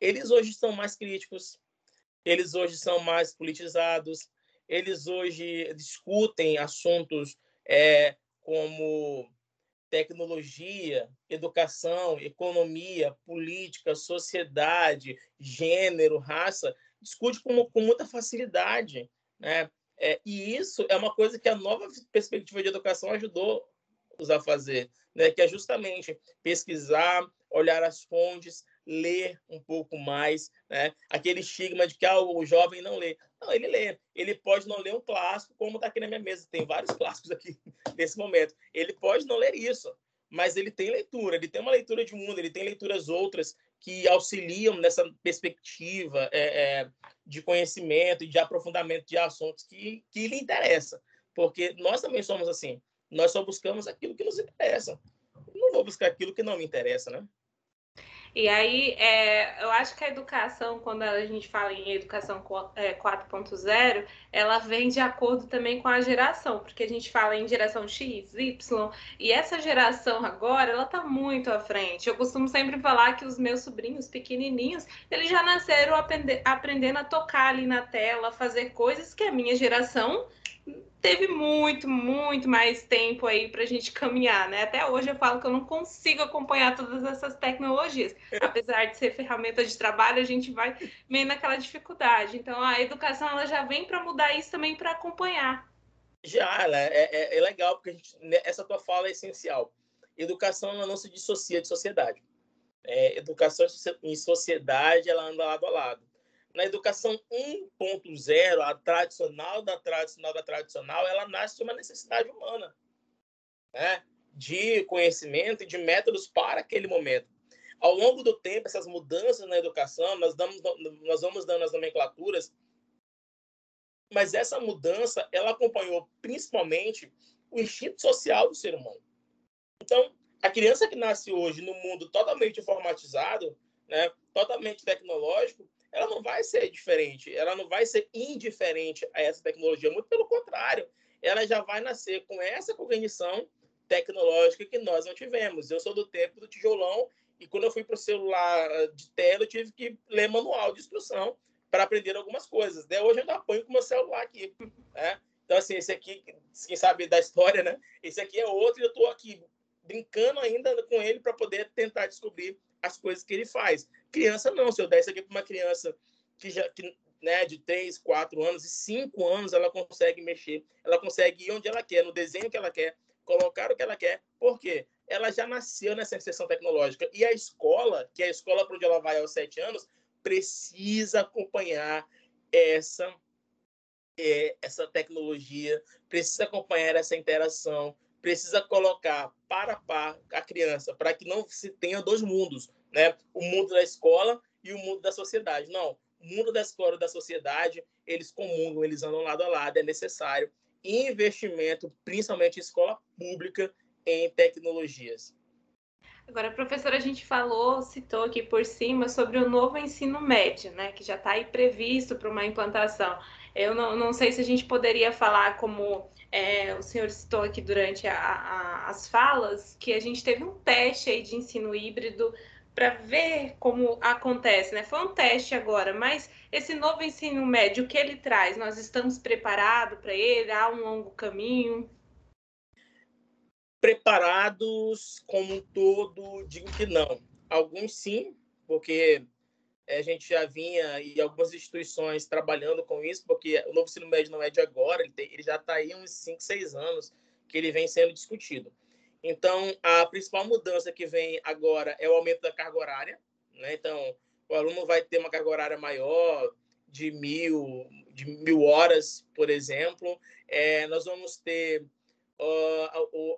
eles 0.00 0.30
hoje 0.30 0.52
são 0.52 0.72
mais 0.72 0.96
críticos, 0.96 1.58
eles 2.24 2.54
hoje 2.54 2.76
são 2.76 2.98
mais 3.00 3.34
politizados, 3.34 4.28
eles 4.70 5.08
hoje 5.08 5.74
discutem 5.74 6.56
assuntos 6.56 7.36
é, 7.68 8.16
como 8.40 9.28
tecnologia, 9.90 11.10
educação, 11.28 12.20
economia, 12.20 13.12
política, 13.26 13.96
sociedade, 13.96 15.18
gênero, 15.40 16.18
raça, 16.18 16.72
discute 17.02 17.42
com, 17.42 17.66
com 17.66 17.80
muita 17.80 18.06
facilidade, 18.06 19.10
né? 19.40 19.68
É, 19.98 20.20
e 20.24 20.56
isso 20.56 20.86
é 20.88 20.96
uma 20.96 21.12
coisa 21.14 21.38
que 21.38 21.48
a 21.48 21.56
nova 21.56 21.86
perspectiva 22.12 22.62
de 22.62 22.68
educação 22.68 23.10
ajudou 23.10 23.62
a 24.30 24.40
fazer, 24.40 24.88
né? 25.16 25.32
Que 25.32 25.42
é 25.42 25.48
justamente 25.48 26.16
pesquisar, 26.44 27.26
olhar 27.50 27.82
as 27.82 28.04
fontes, 28.04 28.64
ler 28.90 29.40
um 29.48 29.60
pouco 29.60 29.96
mais, 29.96 30.50
né? 30.68 30.92
Aquele 31.08 31.40
estigma 31.40 31.86
de 31.86 31.94
que 31.94 32.04
ah, 32.04 32.20
o 32.20 32.44
jovem 32.44 32.82
não 32.82 32.98
lê. 32.98 33.16
Não, 33.40 33.52
ele 33.52 33.68
lê. 33.68 33.96
Ele 34.16 34.34
pode 34.34 34.66
não 34.66 34.80
ler 34.80 34.94
um 34.94 35.00
clássico, 35.00 35.54
como 35.56 35.76
está 35.76 35.86
aqui 35.86 36.00
na 36.00 36.08
minha 36.08 36.18
mesa. 36.18 36.48
Tem 36.50 36.66
vários 36.66 36.90
clássicos 36.96 37.30
aqui 37.30 37.56
nesse 37.96 38.18
momento. 38.18 38.52
Ele 38.74 38.92
pode 38.94 39.26
não 39.26 39.36
ler 39.36 39.54
isso, 39.54 39.94
mas 40.28 40.56
ele 40.56 40.72
tem 40.72 40.90
leitura. 40.90 41.36
Ele 41.36 41.46
tem 41.46 41.60
uma 41.60 41.70
leitura 41.70 42.04
de 42.04 42.16
mundo, 42.16 42.40
ele 42.40 42.50
tem 42.50 42.64
leituras 42.64 43.08
outras 43.08 43.56
que 43.78 44.08
auxiliam 44.08 44.74
nessa 44.76 45.08
perspectiva 45.22 46.28
é, 46.32 46.80
é, 46.80 46.90
de 47.24 47.40
conhecimento 47.42 48.24
e 48.24 48.28
de 48.28 48.38
aprofundamento 48.38 49.06
de 49.06 49.16
assuntos 49.16 49.64
que, 49.64 50.04
que 50.10 50.26
lhe 50.26 50.36
interessa. 50.36 51.00
Porque 51.32 51.74
nós 51.78 52.00
também 52.00 52.24
somos 52.24 52.48
assim. 52.48 52.82
Nós 53.08 53.30
só 53.30 53.44
buscamos 53.44 53.86
aquilo 53.86 54.16
que 54.16 54.24
nos 54.24 54.38
interessa. 54.38 55.00
Não 55.54 55.72
vou 55.72 55.84
buscar 55.84 56.08
aquilo 56.08 56.34
que 56.34 56.42
não 56.42 56.58
me 56.58 56.64
interessa, 56.64 57.10
né? 57.10 57.26
E 58.34 58.48
aí, 58.48 58.92
é, 58.92 59.62
eu 59.62 59.70
acho 59.72 59.96
que 59.96 60.04
a 60.04 60.08
educação, 60.08 60.78
quando 60.78 61.02
a 61.02 61.24
gente 61.26 61.48
fala 61.48 61.72
em 61.72 61.92
educação 61.92 62.42
4.0, 62.42 63.68
é, 63.72 64.06
ela 64.32 64.58
vem 64.58 64.88
de 64.88 65.00
acordo 65.00 65.46
também 65.46 65.80
com 65.80 65.88
a 65.88 66.00
geração, 66.00 66.60
porque 66.60 66.84
a 66.84 66.88
gente 66.88 67.10
fala 67.10 67.36
em 67.36 67.48
geração 67.48 67.88
X, 67.88 68.32
Y, 68.34 68.90
e 69.18 69.32
essa 69.32 69.60
geração 69.60 70.24
agora, 70.24 70.70
ela 70.70 70.84
está 70.84 71.02
muito 71.02 71.50
à 71.50 71.58
frente. 71.58 72.08
Eu 72.08 72.16
costumo 72.16 72.48
sempre 72.48 72.78
falar 72.78 73.16
que 73.16 73.24
os 73.24 73.38
meus 73.38 73.60
sobrinhos 73.60 74.06
pequenininhos, 74.06 74.86
eles 75.10 75.28
já 75.28 75.42
nasceram 75.42 75.94
aprendendo 76.44 76.98
a 76.98 77.04
tocar 77.04 77.48
ali 77.48 77.66
na 77.66 77.82
tela, 77.82 78.32
fazer 78.32 78.70
coisas 78.70 79.12
que 79.12 79.24
a 79.24 79.32
minha 79.32 79.56
geração 79.56 80.26
teve 81.00 81.28
muito, 81.28 81.88
muito 81.88 82.48
mais 82.48 82.82
tempo 82.82 83.26
aí 83.26 83.48
para 83.48 83.62
a 83.62 83.66
gente 83.66 83.92
caminhar, 83.92 84.48
né? 84.48 84.62
Até 84.62 84.86
hoje 84.86 85.10
eu 85.10 85.16
falo 85.16 85.40
que 85.40 85.46
eu 85.46 85.52
não 85.52 85.64
consigo 85.64 86.22
acompanhar 86.22 86.76
todas 86.76 87.02
essas 87.04 87.34
tecnologias. 87.36 88.14
Apesar 88.40 88.86
de 88.86 88.96
ser 88.96 89.14
ferramenta 89.14 89.64
de 89.64 89.76
trabalho, 89.76 90.20
a 90.20 90.24
gente 90.24 90.52
vai 90.52 90.76
meio 91.08 91.26
naquela 91.26 91.56
dificuldade. 91.56 92.36
Então, 92.36 92.60
a 92.62 92.80
educação 92.80 93.28
ela 93.28 93.46
já 93.46 93.64
vem 93.64 93.84
para 93.84 94.02
mudar 94.02 94.36
isso 94.36 94.50
também 94.50 94.76
para 94.76 94.92
acompanhar. 94.92 95.68
Já, 96.22 96.68
né? 96.68 96.86
É, 96.88 97.16
é, 97.16 97.38
é, 97.38 97.40
legal, 97.40 97.76
porque 97.76 97.92
gente, 97.92 98.16
né, 98.20 98.38
essa 98.44 98.62
tua 98.62 98.78
fala 98.78 99.08
é 99.08 99.12
essencial. 99.12 99.72
Educação 100.16 100.70
ela 100.70 100.86
não 100.86 100.96
se 100.96 101.08
dissocia 101.08 101.62
de 101.62 101.68
sociedade. 101.68 102.22
É, 102.84 103.16
educação 103.18 103.66
em 104.02 104.16
sociedade, 104.16 105.08
ela 105.08 105.24
anda 105.24 105.44
lado 105.44 105.66
a 105.66 105.70
lado 105.70 106.09
na 106.54 106.64
educação 106.64 107.18
1.0, 107.30 108.60
a 108.60 108.74
tradicional 108.74 109.62
da 109.62 109.78
tradicional 109.78 110.32
da 110.32 110.42
tradicional, 110.42 111.06
ela 111.06 111.28
nasce 111.28 111.56
de 111.56 111.62
uma 111.62 111.74
necessidade 111.74 112.28
humana, 112.28 112.74
né? 113.72 114.04
de 114.32 114.84
conhecimento 114.84 115.62
e 115.62 115.66
de 115.66 115.78
métodos 115.78 116.26
para 116.28 116.60
aquele 116.60 116.86
momento. 116.86 117.28
Ao 117.80 117.94
longo 117.94 118.22
do 118.22 118.38
tempo, 118.38 118.66
essas 118.66 118.86
mudanças 118.86 119.48
na 119.48 119.58
educação, 119.58 120.18
nós, 120.18 120.34
damos, 120.34 120.60
nós 121.02 121.20
vamos 121.22 121.44
dando 121.44 121.64
as 121.64 121.72
nomenclaturas, 121.72 122.52
mas 124.12 124.34
essa 124.34 124.60
mudança, 124.60 125.28
ela 125.32 125.50
acompanhou 125.50 126.08
principalmente 126.20 127.12
o 127.50 127.60
instinto 127.60 128.00
social 128.00 128.48
do 128.48 128.54
ser 128.54 128.74
humano. 128.74 129.00
Então, 129.82 130.14
a 130.42 130.50
criança 130.50 130.88
que 130.88 130.96
nasce 130.96 131.32
hoje 131.32 131.62
no 131.62 131.74
mundo 131.74 132.08
totalmente 132.10 132.60
informatizado, 132.60 133.56
né, 133.88 134.10
totalmente 134.32 134.84
tecnológico, 134.84 135.68
ela 135.92 136.06
não 136.08 136.22
vai 136.22 136.42
ser 136.44 136.70
diferente, 136.70 137.34
ela 137.34 137.56
não 137.56 137.68
vai 137.68 137.84
ser 137.84 138.08
indiferente 138.14 139.08
a 139.14 139.22
essa 139.22 139.42
tecnologia, 139.42 139.90
muito 139.90 140.08
pelo 140.08 140.26
contrário, 140.26 140.88
ela 141.22 141.46
já 141.46 141.62
vai 141.62 141.80
nascer 141.80 142.24
com 142.26 142.40
essa 142.40 142.74
cognição 142.74 143.48
tecnológica 143.88 144.64
que 144.64 144.78
nós 144.78 145.04
não 145.04 145.14
tivemos. 145.14 145.70
Eu 145.70 145.80
sou 145.80 145.92
do 145.92 146.06
tempo 146.06 146.40
do 146.40 146.46
tijolão 146.46 147.08
e 147.38 147.46
quando 147.46 147.64
eu 147.64 147.70
fui 147.70 147.84
para 147.84 147.94
o 147.94 147.98
celular 147.98 148.68
de 148.94 149.10
tela, 149.10 149.42
eu 149.42 149.48
tive 149.48 149.72
que 149.72 149.98
ler 150.08 150.28
manual 150.28 150.72
de 150.72 150.80
instrução 150.80 151.36
para 151.70 151.82
aprender 151.82 152.16
algumas 152.16 152.46
coisas. 152.46 152.86
Daí 152.86 153.00
hoje 153.00 153.20
eu 153.20 153.26
já 153.26 153.34
apanho 153.34 153.64
com 153.64 153.72
meu 153.72 153.82
celular 153.82 154.22
aqui. 154.22 154.54
Né? 154.94 155.20
Então, 155.44 155.58
assim, 155.58 155.74
esse 155.74 155.90
aqui, 155.90 156.22
quem 156.66 156.76
sabe 156.76 157.06
da 157.08 157.18
história, 157.18 157.62
né? 157.62 157.78
Esse 158.02 158.20
aqui 158.20 158.38
é 158.38 158.46
outro 158.46 158.80
e 158.80 158.84
eu 158.84 158.88
estou 158.88 159.08
aqui 159.08 159.42
brincando 159.82 160.38
ainda 160.40 160.80
com 160.84 161.02
ele 161.02 161.18
para 161.18 161.32
poder 161.32 161.70
tentar 161.74 162.06
descobrir 162.06 162.56
as 162.82 162.96
coisas 162.96 163.24
que 163.24 163.34
ele 163.34 163.44
faz. 163.44 163.88
Criança 164.10 164.50
não, 164.50 164.72
se 164.72 164.82
eu 164.82 164.88
der 164.88 165.00
isso 165.00 165.10
aqui 165.10 165.22
para 165.22 165.30
uma 165.30 165.42
criança 165.42 165.96
que 166.38 166.50
já 166.50 166.68
que, 166.70 166.96
né, 167.22 167.44
de 167.44 167.58
3, 167.58 167.98
4 167.98 168.42
anos 168.44 168.64
e 168.64 168.70
5 168.70 169.26
anos, 169.26 169.52
ela 169.52 169.70
consegue 169.70 170.22
mexer, 170.22 170.64
ela 170.84 170.98
consegue 170.98 171.46
ir 171.46 171.52
onde 171.52 171.68
ela 171.68 171.82
quer, 171.82 172.04
no 172.04 172.12
desenho 172.12 172.50
que 172.50 172.56
ela 172.56 172.70
quer, 172.70 172.96
colocar 173.24 173.70
o 173.70 173.76
que 173.76 173.82
ela 173.82 173.96
quer. 173.96 174.22
Por 174.38 174.58
quê? 174.58 174.86
Ela 175.06 175.30
já 175.30 175.46
nasceu 175.46 175.94
nessa 175.94 176.16
inserção 176.16 176.46
tecnológica. 176.46 177.08
E 177.12 177.24
a 177.24 177.32
escola, 177.32 178.10
que 178.14 178.22
é 178.22 178.26
a 178.26 178.30
escola 178.30 178.66
para 178.66 178.76
onde 178.76 178.84
ela 178.84 179.00
vai 179.00 179.20
aos 179.20 179.32
7 179.32 179.60
anos, 179.60 179.88
precisa 180.22 181.20
acompanhar 181.20 182.06
essa 182.50 183.14
é, 184.18 184.56
essa 184.60 184.86
tecnologia, 184.86 185.82
precisa 186.08 186.44
acompanhar 186.44 186.94
essa 186.96 187.16
interação, 187.16 187.96
precisa 188.20 188.60
colocar 188.60 189.32
para 189.48 189.76
par 189.76 190.18
a 190.32 190.42
criança, 190.42 190.94
para 190.94 191.14
que 191.14 191.26
não 191.26 191.48
se 191.48 191.70
tenha 191.70 192.02
dois 192.02 192.20
mundos, 192.20 192.70
né? 192.92 193.16
O 193.32 193.42
mundo 193.42 193.70
da 193.70 193.82
escola 193.82 194.40
e 194.62 194.72
o 194.72 194.78
mundo 194.78 195.00
da 195.00 195.12
sociedade. 195.12 195.70
Não, 195.70 195.96
o 196.20 196.26
mundo 196.26 196.52
da 196.52 196.60
escola 196.60 196.96
e 196.96 196.98
da 196.98 197.08
sociedade, 197.08 197.82
eles 198.06 198.30
comungam, 198.30 198.84
eles 198.84 199.02
andam 199.02 199.22
lado 199.22 199.42
a 199.42 199.48
lado, 199.48 199.78
é 199.78 199.82
necessário 199.82 200.50
investimento, 200.82 201.92
principalmente 202.04 202.56
em 202.56 202.60
escola 202.60 202.98
pública, 203.18 203.72
em 204.06 204.30
tecnologias. 204.30 205.34
Agora, 206.26 206.50
professora, 206.52 206.96
a 206.96 207.00
gente 207.00 207.26
falou, 207.26 207.82
citou 207.82 208.22
aqui 208.22 208.42
por 208.42 208.64
cima 208.64 209.08
sobre 209.08 209.36
o 209.36 209.50
novo 209.50 209.76
ensino 209.76 210.20
médio, 210.20 210.70
né, 210.72 210.92
que 210.92 211.02
já 211.02 211.16
está 211.16 211.32
aí 211.32 211.44
previsto 211.44 212.14
para 212.14 212.30
uma 212.30 212.46
implantação. 212.46 213.18
Eu 213.54 213.74
não, 213.74 213.96
não 213.96 214.12
sei 214.12 214.30
se 214.30 214.40
a 214.40 214.44
gente 214.44 214.64
poderia 214.64 215.12
falar 215.12 215.56
como 215.56 216.08
é, 216.30 216.72
o 216.76 216.82
senhor 216.82 217.10
citou 217.10 217.42
aqui 217.42 217.60
durante 217.60 218.06
a, 218.06 218.14
a, 218.16 218.88
as 218.88 219.08
falas, 219.08 219.76
que 219.80 219.92
a 219.92 219.98
gente 219.98 220.22
teve 220.22 220.44
um 220.44 220.54
teste 220.60 221.10
aí 221.10 221.20
de 221.20 221.34
ensino 221.34 221.74
híbrido 221.74 222.32
para 222.74 222.90
ver 222.96 223.56
como 223.58 223.98
acontece, 224.00 224.74
né? 224.74 224.82
Foi 224.82 225.00
um 225.00 225.14
teste 225.14 225.54
agora, 225.54 225.92
mas 225.92 226.30
esse 226.50 226.74
novo 226.74 227.02
ensino 227.02 227.44
médio, 227.44 227.86
que 227.86 227.98
ele 227.98 228.16
traz? 228.16 228.56
Nós 228.56 228.78
estamos 228.78 229.18
preparados 229.18 229.98
para 229.98 230.14
ele? 230.14 230.50
Há 230.50 230.70
um 230.70 230.80
longo 230.80 231.10
caminho? 231.10 231.90
Preparados 233.80 235.22
como 235.26 235.54
um 235.54 235.60
todo, 235.60 236.46
digo 236.46 236.72
que 236.72 236.86
não. 236.86 237.20
Alguns 237.48 237.94
sim, 237.94 238.36
porque 238.66 239.26
é, 239.86 239.98
a 239.98 240.02
gente 240.02 240.28
já 240.28 240.46
vinha 240.46 241.00
e 241.00 241.20
algumas 241.20 241.52
instituições 241.52 242.26
trabalhando 242.26 242.84
com 242.84 243.02
isso, 243.02 243.24
porque 243.26 243.62
o 243.66 243.72
novo 243.72 243.88
ensino 243.88 244.06
médio 244.06 244.30
não 244.30 244.42
é 244.42 244.48
de 244.48 244.60
agora, 244.60 245.02
ele, 245.02 245.12
ele 245.16 245.42
já 245.42 245.56
está 245.56 245.74
aí 245.74 245.94
uns 245.94 246.10
5, 246.10 246.40
6 246.40 246.74
anos 246.74 247.12
que 247.48 247.58
ele 247.58 247.72
vem 247.72 247.88
sendo 247.88 248.12
discutido. 248.12 248.72
Então, 249.22 249.76
a 249.82 250.06
principal 250.06 250.46
mudança 250.46 250.92
que 250.92 251.06
vem 251.06 251.40
agora 251.44 251.96
é 251.98 252.08
o 252.08 252.14
aumento 252.14 252.40
da 252.40 252.52
carga 252.52 252.78
horária. 252.78 253.20
Né? 253.54 253.74
Então, 253.74 254.16
o 254.48 254.54
aluno 254.54 254.86
vai 254.86 255.02
ter 255.02 255.18
uma 255.18 255.30
carga 255.30 255.48
horária 255.48 255.78
maior 255.78 256.54
de 256.88 257.10
mil, 257.10 257.86
de 258.10 258.24
mil 258.24 258.62
horas, 258.62 259.26
por 259.34 259.50
exemplo. 259.50 260.18
É, 260.48 260.86
nós 260.86 261.04
vamos 261.04 261.36
ter 261.36 261.82
uh, 262.38 262.84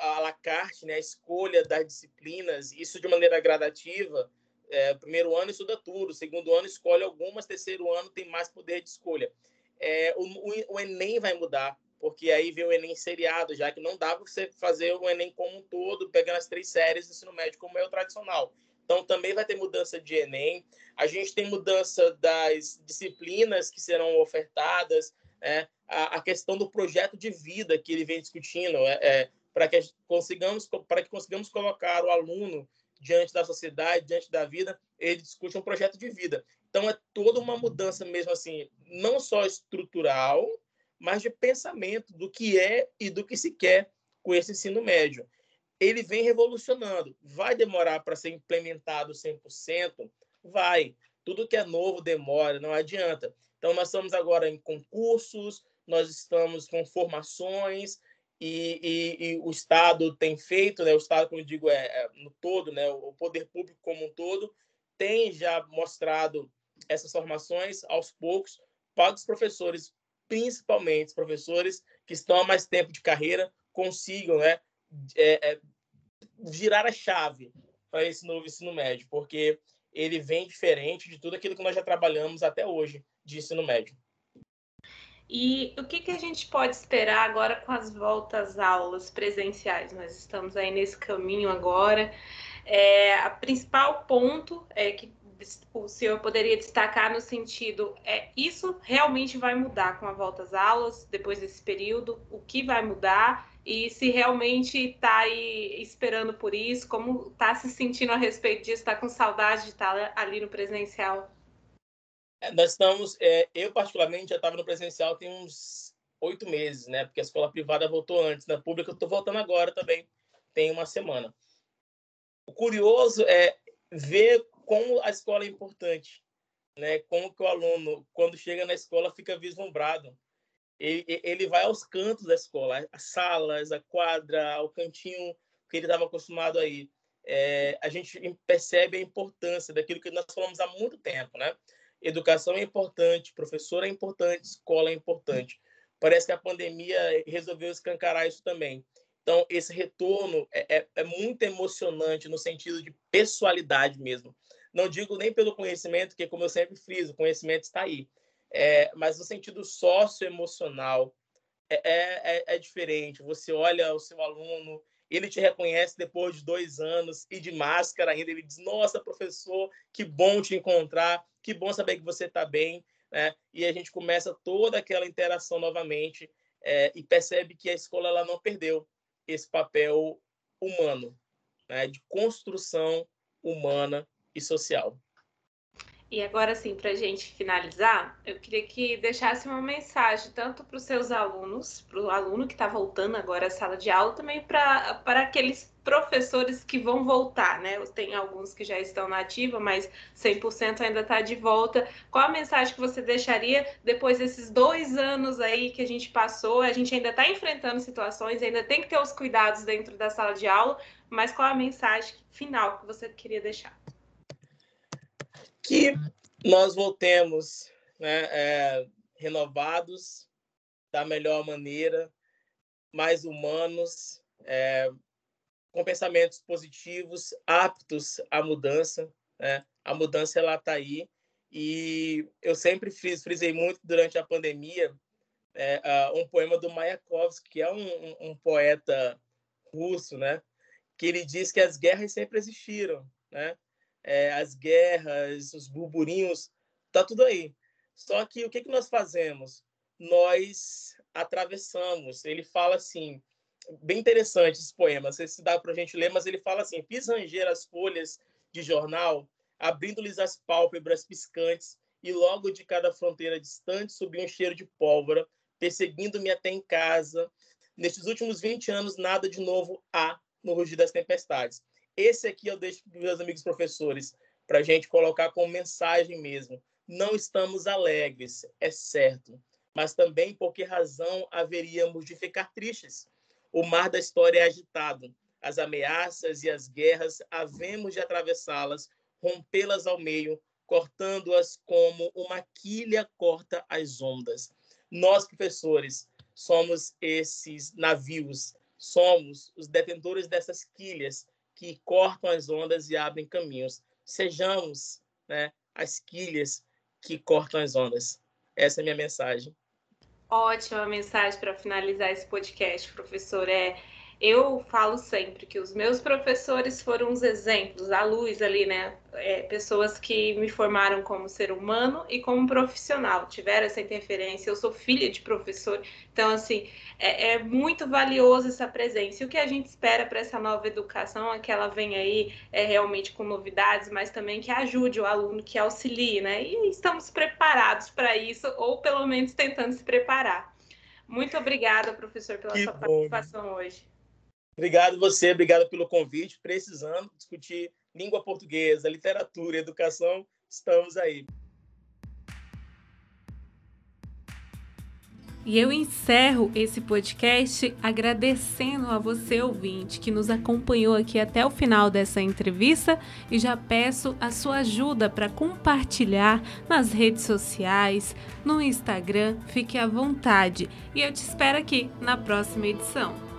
a, 0.01 0.07
a, 0.07 0.17
a 0.17 0.21
la 0.21 0.33
carte, 0.33 0.87
né? 0.87 0.95
a 0.95 0.99
escolha 0.99 1.65
das 1.65 1.87
disciplinas, 1.87 2.73
isso 2.73 3.01
de 3.01 3.09
maneira 3.09 3.41
gradativa, 3.41 4.31
é, 4.73 4.95
primeiro 4.95 5.37
ano 5.37 5.51
estuda 5.51 5.77
tudo, 5.77 6.15
segundo 6.15 6.53
ano 6.55 6.67
escolhe 6.67 7.05
algumas, 7.05 7.45
terceiro 7.45 7.93
ano 7.93 8.09
tem 8.09 8.27
mais 8.31 8.49
poder 8.49 8.81
de 8.81 8.89
escolha. 8.89 9.31
É, 9.79 10.15
o, 10.17 10.75
o, 10.75 10.81
Enem 10.81 11.21
vai 11.21 11.35
mudar, 11.35 11.79
porque 12.03 12.33
aí 12.33 12.51
vem 12.51 12.65
o 12.65 12.73
Enem 12.73 12.97
seriado, 12.97 13.55
já 13.55 13.71
que 13.71 13.81
não 13.81 13.97
dá 13.97 14.17
para 14.17 14.27
você 14.27 14.51
fazer 14.59 14.93
o 14.93 15.09
Enem 15.09 15.31
como 15.31 15.59
um 15.59 15.63
todo, 15.63 16.11
pegando 16.11 16.37
as 16.37 16.49
três 16.49 16.69
séries 16.69 17.07
do 17.07 17.13
ensino 17.13 17.33
médio, 17.33 17.61
como 17.61 17.79
é 17.79 17.85
o 17.85 17.89
tradicional. 17.89 18.53
Então, 18.85 19.05
também 19.05 19.33
vai 19.33 19.45
ter 19.45 19.55
mudança 19.55 20.01
de 20.01 20.17
Enem. 20.17 20.67
A 20.97 21.07
gente 21.07 21.33
tem 21.33 21.49
mudança 21.49 22.13
das 22.15 22.83
disciplinas 22.85 23.71
que 23.71 23.81
serão 23.81 24.21
ofertadas, 24.21 25.15
né? 25.41 25.69
a, 25.87 26.17
a, 26.17 26.21
questão 26.21 26.59
do 26.59 26.69
projeto 26.69 27.17
de 27.17 27.31
vida 27.31 27.79
que 27.79 27.93
ele 27.93 28.05
vem 28.05 28.21
discutindo, 28.21 28.79
é, 28.79 28.99
é 29.01 29.31
para 29.55 29.69
que 29.69 29.79
consigamos 30.09 30.69
para 30.89 31.05
que 31.05 31.09
consigamos 31.09 31.51
colocar 31.51 32.05
o 32.05 32.11
aluno 32.11 32.69
diante 33.01 33.33
da 33.33 33.45
sociedade, 33.45 34.07
diante 34.07 34.29
da 34.29 34.45
vida, 34.45 34.77
ele 34.99 35.23
discute 35.23 35.57
um 35.57 35.63
projeto 35.63 35.97
de 35.97 36.09
vida. 36.11 36.45
Então 36.69 36.91
é 36.91 36.99
toda 37.15 37.39
uma 37.39 37.57
mudança 37.57 38.05
mesmo 38.05 38.33
assim, 38.33 38.69
não 38.87 39.21
só 39.21 39.47
estrutural, 39.47 40.49
mas 41.03 41.21
de 41.21 41.29
pensamento 41.29 42.13
do 42.13 42.31
que 42.31 42.57
é 42.61 42.89
e 43.01 43.11
do 43.11 43.27
que 43.27 43.37
se 43.37 43.51
quer 43.51 43.91
com 44.23 44.33
esse 44.33 44.53
ensino 44.53 44.81
médio. 44.81 45.29
Ele 45.81 46.01
vem 46.01 46.23
revolucionando. 46.23 47.17
Vai 47.21 47.57
demorar 47.57 47.99
para 48.05 48.15
ser 48.15 48.31
implementado 48.31 49.13
100%? 49.13 50.09
Vai. 50.45 50.95
Tudo 51.25 51.49
que 51.49 51.57
é 51.57 51.65
novo 51.65 52.01
demora, 52.01 52.61
não 52.61 52.73
adianta. 52.73 53.35
Então, 53.59 53.75
nós 53.75 53.89
estamos 53.89 54.13
agora 54.13 54.49
em 54.49 54.57
concursos, 54.59 55.65
nós 55.89 56.09
estamos 56.09 56.69
com 56.69 56.87
formações, 56.87 58.01
e, 58.41 58.79
e, 58.81 59.27
e, 59.27 59.39
o 59.39 59.51
Estado 59.51 60.15
tem 60.15 60.37
feito, 60.37 60.85
né, 60.85 60.95
o 60.95 60.99
Estado, 60.99 61.29
como 61.29 61.41
eu 61.41 61.45
digo, 61.45 61.69
é, 61.69 61.85
é, 61.85 62.11
no 62.15 62.31
todo, 62.41 62.71
né, 62.71 62.89
o 62.89 63.13
poder 63.13 63.47
público 63.47 63.79
como 63.83 64.07
um 64.07 64.13
todo, 64.15 64.55
tem 64.97 65.33
já 65.33 65.65
mostrado 65.67 66.49
essas 66.89 67.11
formações 67.11 67.83
aos 67.85 68.13
poucos 68.13 68.61
para 68.95 69.15
os 69.15 69.25
professores, 69.25 69.93
principalmente 70.33 71.09
os 71.09 71.15
professores 71.15 71.85
que 72.07 72.15
estão 72.15 72.41
há 72.41 72.45
mais 72.45 72.67
tempo 72.67 72.91
de 72.91 73.03
carreira, 73.03 73.53
consigam 73.71 74.39
né, 74.39 74.59
é, 75.15 75.51
é, 75.51 75.61
girar 76.51 76.87
a 76.87 76.91
chave 76.91 77.53
para 77.91 78.03
esse 78.05 78.27
novo 78.27 78.47
ensino 78.47 78.73
médio, 78.73 79.07
porque 79.11 79.61
ele 79.93 80.19
vem 80.19 80.49
diferente 80.49 81.11
de 81.11 81.21
tudo 81.21 81.37
aquilo 81.37 81.55
que 81.55 81.63
nós 81.63 81.75
já 81.75 81.83
trabalhamos 81.83 82.43
até 82.43 82.67
hoje 82.67 83.05
de 83.23 83.37
ensino 83.37 83.63
médio. 83.63 83.95
E 85.29 85.75
o 85.79 85.85
que, 85.85 86.01
que 86.01 86.11
a 86.11 86.19
gente 86.19 86.47
pode 86.47 86.77
esperar 86.77 87.29
agora 87.29 87.57
com 87.57 87.73
as 87.73 87.95
voltas 87.95 88.59
aulas 88.59 89.11
presenciais? 89.11 89.93
Nós 89.93 90.19
estamos 90.19 90.57
aí 90.57 90.71
nesse 90.71 90.97
caminho 90.97 91.51
agora. 91.51 92.11
É, 92.65 93.27
o 93.27 93.39
principal 93.39 94.07
ponto 94.07 94.67
é 94.71 94.93
que 94.93 95.13
o 95.73 95.89
senhor 95.89 96.21
poderia 96.21 96.57
destacar 96.57 97.13
no 97.13 97.21
sentido 97.21 97.95
é 98.05 98.31
isso 98.37 98.77
realmente 98.83 99.39
vai 99.39 99.55
mudar 99.55 99.99
com 99.99 100.07
a 100.07 100.13
volta 100.13 100.43
às 100.43 100.55
aulas 100.55 101.05
depois 101.11 101.41
desse 101.41 101.63
período? 101.63 102.21
O 102.31 102.41
que 102.41 102.63
vai 102.63 102.83
mudar? 102.85 103.51
E 103.65 103.91
se 103.91 104.11
realmente 104.11 104.79
está 104.79 105.19
aí 105.19 105.81
esperando 105.81 106.35
por 106.35 106.55
isso, 106.55 106.89
como 106.89 107.29
está 107.29 107.55
se 107.55 107.69
sentindo 107.71 108.13
a 108.13 108.17
respeito 108.17 108.65
disso? 108.65 108.83
Está 108.83 108.97
com 108.97 109.09
saudade 109.09 109.63
de 109.63 109.69
estar 109.69 110.13
ali 110.17 110.41
no 110.41 110.49
presencial? 110.49 111.31
É, 112.41 112.51
nós 112.53 112.73
estamos, 112.73 113.17
é, 113.21 113.49
eu 113.55 113.73
particularmente 113.73 114.31
já 114.31 114.37
estava 114.37 114.57
no 114.57 114.65
presencial 114.65 115.17
tem 115.17 115.31
uns 115.31 115.95
oito 116.21 116.49
meses, 116.49 116.89
né? 116.89 117.05
Porque 117.05 117.21
a 117.21 117.23
escola 117.23 117.51
privada 117.51 117.89
voltou 117.89 118.25
antes, 118.25 118.47
na 118.47 118.61
pública 118.61 118.91
eu 118.91 118.95
estou 118.95 119.09
voltando 119.09 119.39
agora 119.39 119.73
também, 119.73 120.09
tem 120.53 120.71
uma 120.71 120.85
semana. 120.87 121.33
O 122.47 122.53
curioso 122.53 123.25
é 123.29 123.57
ver 123.93 124.45
como 124.73 125.03
a 125.03 125.11
escola 125.11 125.45
é 125.45 125.49
importante, 125.49 126.25
né? 126.79 127.01
Como 127.01 127.35
que 127.35 127.43
o 127.43 127.47
aluno, 127.47 128.09
quando 128.11 128.39
chega 128.39 128.65
na 128.65 128.73
escola, 128.73 129.15
fica 129.15 129.39
vislumbrado. 129.39 130.17
Ele, 130.81 131.05
ele 131.23 131.47
vai 131.47 131.65
aos 131.65 131.85
cantos 131.85 132.25
da 132.25 132.35
escola, 132.35 132.89
as 132.91 133.11
salas, 133.11 133.71
a 133.71 133.81
quadra, 133.81 134.63
o 134.63 134.71
cantinho 134.71 135.37
que 135.71 135.77
ele 135.77 135.85
estava 135.85 136.07
acostumado 136.07 136.59
aí. 136.59 136.89
É, 137.27 137.79
a 137.83 137.91
gente 137.91 138.19
percebe 138.47 138.97
a 138.97 139.03
importância 139.03 139.75
daquilo 139.75 140.01
que 140.01 140.11
nós 140.11 140.25
falamos 140.35 140.59
há 140.59 140.67
muito 140.69 140.97
tempo, 140.97 141.37
né? 141.37 141.55
Educação 142.01 142.55
é 142.55 142.63
importante, 142.63 143.35
professor 143.35 143.85
é 143.85 143.89
importante, 143.89 144.45
escola 144.45 144.89
é 144.89 144.95
importante. 144.95 145.61
Parece 146.01 146.25
que 146.25 146.33
a 146.33 146.39
pandemia 146.39 147.23
resolveu 147.27 147.71
escancarar 147.71 148.27
isso 148.27 148.43
também. 148.43 148.83
Então, 149.21 149.45
esse 149.51 149.73
retorno 149.75 150.49
é, 150.51 150.79
é, 150.79 150.89
é 150.97 151.05
muito 151.05 151.43
emocionante 151.43 152.27
no 152.27 152.39
sentido 152.39 152.83
de 152.83 152.93
pessoalidade 153.11 154.01
mesmo. 154.01 154.35
Não 154.73 154.89
digo 154.89 155.17
nem 155.17 155.33
pelo 155.33 155.55
conhecimento, 155.55 156.17
que, 156.17 156.27
como 156.27 156.45
eu 156.45 156.49
sempre 156.49 156.77
friso, 156.77 157.13
o 157.13 157.17
conhecimento 157.17 157.65
está 157.65 157.83
aí. 157.83 158.09
É, 158.53 158.91
mas 158.95 159.19
no 159.19 159.25
sentido 159.25 159.65
socioemocional, 159.65 161.15
é, 161.69 161.75
é, 161.75 162.37
é, 162.37 162.55
é 162.55 162.59
diferente. 162.59 163.23
Você 163.23 163.53
olha 163.53 163.95
o 163.95 163.99
seu 163.99 164.21
aluno, 164.21 164.83
ele 165.11 165.29
te 165.29 165.41
reconhece 165.41 165.97
depois 165.97 166.37
de 166.37 166.45
dois 166.45 166.81
anos 166.81 167.27
e 167.31 167.41
de 167.41 167.53
máscara 167.53 168.13
ainda. 168.13 168.31
Ele 168.31 168.43
diz: 168.43 168.59
Nossa, 168.59 169.01
professor, 169.01 169.71
que 169.93 170.05
bom 170.05 170.41
te 170.41 170.55
encontrar, 170.55 171.25
que 171.43 171.55
bom 171.55 171.73
saber 171.73 171.97
que 171.97 172.05
você 172.05 172.27
está 172.27 172.45
bem. 172.45 172.85
Né? 173.11 173.35
E 173.53 173.65
a 173.65 173.73
gente 173.73 173.91
começa 173.91 174.35
toda 174.43 174.79
aquela 174.79 175.07
interação 175.07 175.59
novamente 175.59 176.31
é, 176.63 176.93
e 176.95 177.03
percebe 177.03 177.55
que 177.55 177.69
a 177.69 177.75
escola 177.75 178.09
ela 178.09 178.25
não 178.25 178.39
perdeu 178.39 178.89
esse 179.27 179.49
papel 179.49 180.21
humano, 180.61 181.19
né? 181.69 181.87
de 181.87 182.03
construção 182.09 183.07
humana 183.43 184.07
e 184.35 184.41
social. 184.41 184.99
E 186.13 186.23
agora 186.23 186.55
sim, 186.55 186.75
para 186.75 186.91
a 186.91 186.95
gente 186.95 187.33
finalizar, 187.33 188.21
eu 188.27 188.39
queria 188.39 188.67
que 188.67 188.99
deixasse 188.99 189.49
uma 189.49 189.63
mensagem 189.63 190.31
tanto 190.33 190.63
para 190.63 190.77
os 190.77 190.83
seus 190.83 191.11
alunos, 191.11 191.81
para 191.81 191.99
o 192.03 192.11
aluno 192.11 192.47
que 192.47 192.53
está 192.53 192.69
voltando 192.69 193.17
agora 193.17 193.47
à 193.47 193.51
sala 193.51 193.79
de 193.79 193.89
aula, 193.89 194.13
também 194.13 194.43
para 194.43 195.01
aqueles 195.07 195.75
professores 195.83 196.63
que 196.63 196.79
vão 196.79 197.07
voltar, 197.07 197.63
né? 197.63 197.81
Tem 197.95 198.15
alguns 198.15 198.53
que 198.53 198.63
já 198.63 198.79
estão 198.79 199.09
na 199.09 199.21
ativa, 199.21 199.59
mas 199.59 199.91
100% 200.15 200.83
ainda 200.83 201.01
está 201.01 201.23
de 201.23 201.35
volta. 201.35 201.89
Qual 202.11 202.27
a 202.27 202.29
mensagem 202.29 202.75
que 202.75 202.81
você 202.81 203.01
deixaria 203.01 203.67
depois 203.83 204.19
desses 204.19 204.51
dois 204.51 204.99
anos 204.99 205.41
aí 205.41 205.71
que 205.71 205.81
a 205.81 205.89
gente 205.89 206.11
passou? 206.11 206.61
A 206.61 206.75
gente 206.75 206.95
ainda 206.95 207.09
está 207.09 207.27
enfrentando 207.27 207.81
situações, 207.81 208.43
ainda 208.43 208.63
tem 208.63 208.83
que 208.83 208.89
ter 208.89 208.99
os 209.01 209.13
cuidados 209.13 209.65
dentro 209.65 209.97
da 209.97 210.11
sala 210.11 210.35
de 210.35 210.47
aula, 210.47 210.79
mas 211.09 211.33
qual 211.33 211.49
a 211.49 211.55
mensagem 211.55 212.17
final 212.31 212.81
que 212.81 212.87
você 212.87 213.09
queria 213.09 213.41
deixar? 213.41 213.75
Que 215.63 215.95
nós 216.45 216.75
voltemos 216.75 217.71
né, 217.99 218.25
é, 218.31 218.87
renovados 219.17 220.29
da 220.91 221.05
melhor 221.05 221.47
maneira, 221.47 222.13
mais 222.93 223.25
humanos, 223.25 224.23
é, 224.45 224.91
com 225.71 225.85
pensamentos 225.85 226.41
positivos, 226.41 227.33
aptos 227.47 228.21
à 228.31 228.43
mudança. 228.43 229.11
Né? 229.39 229.65
A 229.85 229.95
mudança 229.95 230.39
ela 230.39 230.57
está 230.57 230.73
aí 230.73 231.09
e 231.51 232.29
eu 232.41 232.55
sempre 232.55 232.91
fiz, 232.91 233.23
frisei 233.23 233.53
muito 233.53 233.81
durante 233.83 234.19
a 234.19 234.25
pandemia 234.25 234.95
é, 235.55 236.11
um 236.15 236.27
poema 236.29 236.59
do 236.59 236.71
Mayakovsky, 236.71 237.51
que 237.51 237.63
é 237.63 237.71
um, 237.71 237.87
um, 237.87 238.31
um, 238.31 238.37
poeta 238.37 239.21
russo, 239.73 240.17
né? 240.17 240.43
Que 240.97 241.07
ele 241.07 241.25
diz 241.25 241.53
que 241.53 241.61
as 241.61 241.77
guerras 241.77 242.13
sempre 242.13 242.39
existiram, 242.39 243.07
né? 243.31 243.57
É, 244.05 244.33
as 244.33 244.55
guerras, 244.55 245.53
os 245.55 245.69
burburinhos, 245.69 246.51
tá 246.91 247.05
tudo 247.05 247.25
aí. 247.25 247.55
Só 247.95 248.25
que 248.27 248.45
o 248.45 248.51
que, 248.51 248.63
que 248.63 248.71
nós 248.71 248.89
fazemos? 248.89 249.63
Nós 249.99 250.97
atravessamos. 251.15 252.25
Ele 252.25 252.43
fala 252.43 252.77
assim, 252.77 253.23
bem 253.83 253.99
interessante 253.99 254.59
esse 254.59 254.75
poema, 254.75 255.09
não 255.09 255.13
sei 255.13 255.29
se 255.29 255.43
dá 255.43 255.59
para 255.59 255.73
a 255.73 255.75
gente 255.75 255.97
ler, 255.97 256.11
mas 256.11 256.27
ele 256.27 256.39
fala 256.39 256.63
assim: 256.63 256.83
fiz 256.83 257.09
ranger 257.09 257.47
as 257.47 257.65
folhas 257.65 258.19
de 258.51 258.63
jornal, 258.63 259.29
abrindo-lhes 259.59 260.19
as 260.19 260.37
pálpebras 260.47 261.05
piscantes, 261.05 261.79
e 262.03 262.13
logo 262.13 262.51
de 262.51 262.65
cada 262.65 262.93
fronteira 262.93 263.39
distante 263.39 263.93
subiu 263.93 264.25
um 264.25 264.29
cheiro 264.29 264.55
de 264.55 264.67
pólvora, 264.79 265.27
perseguindo-me 265.59 266.31
até 266.31 266.51
em 266.51 266.61
casa. 266.61 267.31
Nestes 267.77 268.07
últimos 268.07 268.41
20 268.41 268.71
anos, 268.71 268.97
nada 268.97 269.29
de 269.29 269.41
novo 269.41 269.83
há 269.93 270.19
no 270.43 270.55
rugir 270.55 270.77
das 270.77 270.91
tempestades. 270.91 271.63
Esse 271.97 272.27
aqui 272.27 272.47
eu 272.47 272.57
deixo 272.57 272.83
para 272.89 273.01
meus 273.01 273.21
amigos 273.21 273.43
professores, 273.43 274.15
para 274.47 274.59
a 274.59 274.63
gente 274.63 274.89
colocar 274.89 275.31
como 275.33 275.53
mensagem 275.53 276.21
mesmo. 276.21 276.63
Não 276.89 277.15
estamos 277.15 277.67
alegres, 277.67 278.47
é 278.61 278.71
certo, 278.71 279.41
mas 279.75 279.95
também 279.95 280.35
por 280.35 280.53
que 280.53 280.65
razão 280.65 281.27
haveríamos 281.31 282.05
de 282.05 282.17
ficar 282.17 282.53
tristes? 282.53 283.07
O 283.53 283.63
mar 283.63 283.91
da 283.91 283.99
história 283.99 284.41
é 284.41 284.45
agitado, 284.45 285.15
as 285.41 285.59
ameaças 285.59 286.43
e 286.43 286.51
as 286.51 286.67
guerras 286.67 287.19
havemos 287.31 287.93
de 287.93 288.01
atravessá-las, 288.01 288.89
rompê-las 289.23 289.87
ao 289.87 289.99
meio, 289.99 290.41
cortando-as 290.67 291.59
como 291.67 292.11
uma 292.15 292.43
quilha 292.55 293.09
corta 293.19 293.65
as 293.69 294.01
ondas. 294.01 294.51
Nós, 294.91 295.27
professores, 295.27 296.09
somos 296.35 296.95
esses 297.01 297.75
navios, 297.75 298.55
somos 298.79 299.53
os 299.57 299.69
detentores 299.69 300.27
dessas 300.27 300.65
quilhas 300.65 301.27
que 301.63 301.81
cortam 301.85 302.29
as 302.29 302.49
ondas 302.49 302.91
e 302.91 302.97
abrem 302.97 303.25
caminhos. 303.25 303.85
Sejamos 304.05 305.01
né, 305.29 305.53
as 305.73 306.01
quilhas 306.01 306.61
que 307.01 307.21
cortam 307.21 307.61
as 307.61 307.77
ondas. 307.77 308.21
Essa 308.57 308.81
é 308.81 308.83
a 308.83 308.85
minha 308.85 308.97
mensagem. 308.97 309.55
Ótima 310.29 310.85
mensagem 310.87 311.39
para 311.39 311.55
finalizar 311.55 312.11
esse 312.11 312.27
podcast, 312.27 312.93
professor. 312.93 313.49
É 313.49 313.81
eu 314.23 314.65
falo 314.69 314.97
sempre 314.99 315.45
que 315.47 315.59
os 315.59 315.75
meus 315.75 316.01
professores 316.01 316.81
foram 316.81 317.11
uns 317.11 317.25
exemplos, 317.25 317.91
a 317.91 318.05
luz 318.05 318.41
ali, 318.41 318.65
né? 318.65 318.95
É, 319.15 319.43
pessoas 319.43 319.99
que 319.99 320.35
me 320.35 320.49
formaram 320.49 321.03
como 321.03 321.29
ser 321.29 321.51
humano 321.51 322.07
e 322.09 322.21
como 322.21 322.47
profissional, 322.47 323.27
tiveram 323.27 323.67
essa 323.67 323.81
interferência. 323.81 324.49
Eu 324.49 324.55
sou 324.55 324.71
filha 324.71 325.11
de 325.11 325.23
professor, 325.23 325.83
então, 326.13 326.31
assim, 326.31 326.71
é, 327.01 327.33
é 327.33 327.39
muito 327.41 327.89
valioso 327.89 328.47
essa 328.47 328.69
presença. 328.69 329.25
E 329.25 329.27
o 329.27 329.29
que 329.29 329.37
a 329.37 329.47
gente 329.49 329.67
espera 329.67 330.07
para 330.07 330.21
essa 330.21 330.39
nova 330.39 330.69
educação 330.69 331.35
é 331.35 331.41
que 331.41 331.51
ela 331.51 331.67
venha 331.67 331.99
aí 331.99 332.33
é, 332.53 332.65
realmente 332.65 333.13
com 333.13 333.25
novidades, 333.25 333.91
mas 333.91 334.11
também 334.11 334.41
que 334.41 334.53
ajude 334.53 335.01
o 335.01 335.05
aluno, 335.05 335.43
que 335.43 335.59
auxilie, 335.59 336.21
né? 336.21 336.45
E 336.45 336.71
estamos 336.71 337.11
preparados 337.11 337.91
para 337.91 338.17
isso, 338.17 338.47
ou 338.57 338.79
pelo 338.79 339.05
menos 339.05 339.33
tentando 339.33 339.73
se 339.73 339.83
preparar. 339.83 340.55
Muito 341.09 341.37
obrigada, 341.37 341.93
professor, 341.93 342.39
pela 342.39 342.53
que 342.53 342.63
sua 342.63 342.73
bom. 342.73 343.09
participação 343.09 343.55
hoje. 343.55 343.92
Obrigado 344.57 344.99
você, 344.99 345.33
obrigado 345.33 345.69
pelo 345.69 345.89
convite. 345.89 346.39
Precisando 346.43 347.11
discutir 347.17 347.73
língua 347.95 348.23
portuguesa, 348.23 348.89
literatura, 348.89 349.59
educação, 349.59 350.27
estamos 350.49 350.97
aí. 350.97 351.27
E 355.45 355.59
eu 355.59 355.73
encerro 355.73 356.53
esse 356.55 356.81
podcast 356.81 357.75
agradecendo 357.83 358.87
a 358.87 358.99
você, 358.99 359.43
ouvinte, 359.43 359.99
que 359.99 360.13
nos 360.13 360.31
acompanhou 360.31 360.95
aqui 360.95 361.19
até 361.19 361.45
o 361.45 361.51
final 361.51 361.91
dessa 361.91 362.21
entrevista 362.21 362.97
e 363.29 363.41
já 363.41 363.57
peço 363.57 364.17
a 364.21 364.31
sua 364.31 364.59
ajuda 364.59 365.11
para 365.11 365.29
compartilhar 365.29 366.41
nas 366.69 366.93
redes 366.93 367.25
sociais, 367.25 368.15
no 368.45 368.61
Instagram. 368.61 369.37
Fique 369.49 369.77
à 369.77 369.87
vontade 369.87 370.69
e 370.95 371.01
eu 371.01 371.13
te 371.13 371.17
espero 371.17 371.59
aqui 371.59 371.91
na 372.01 372.17
próxima 372.17 372.69
edição. 372.69 373.32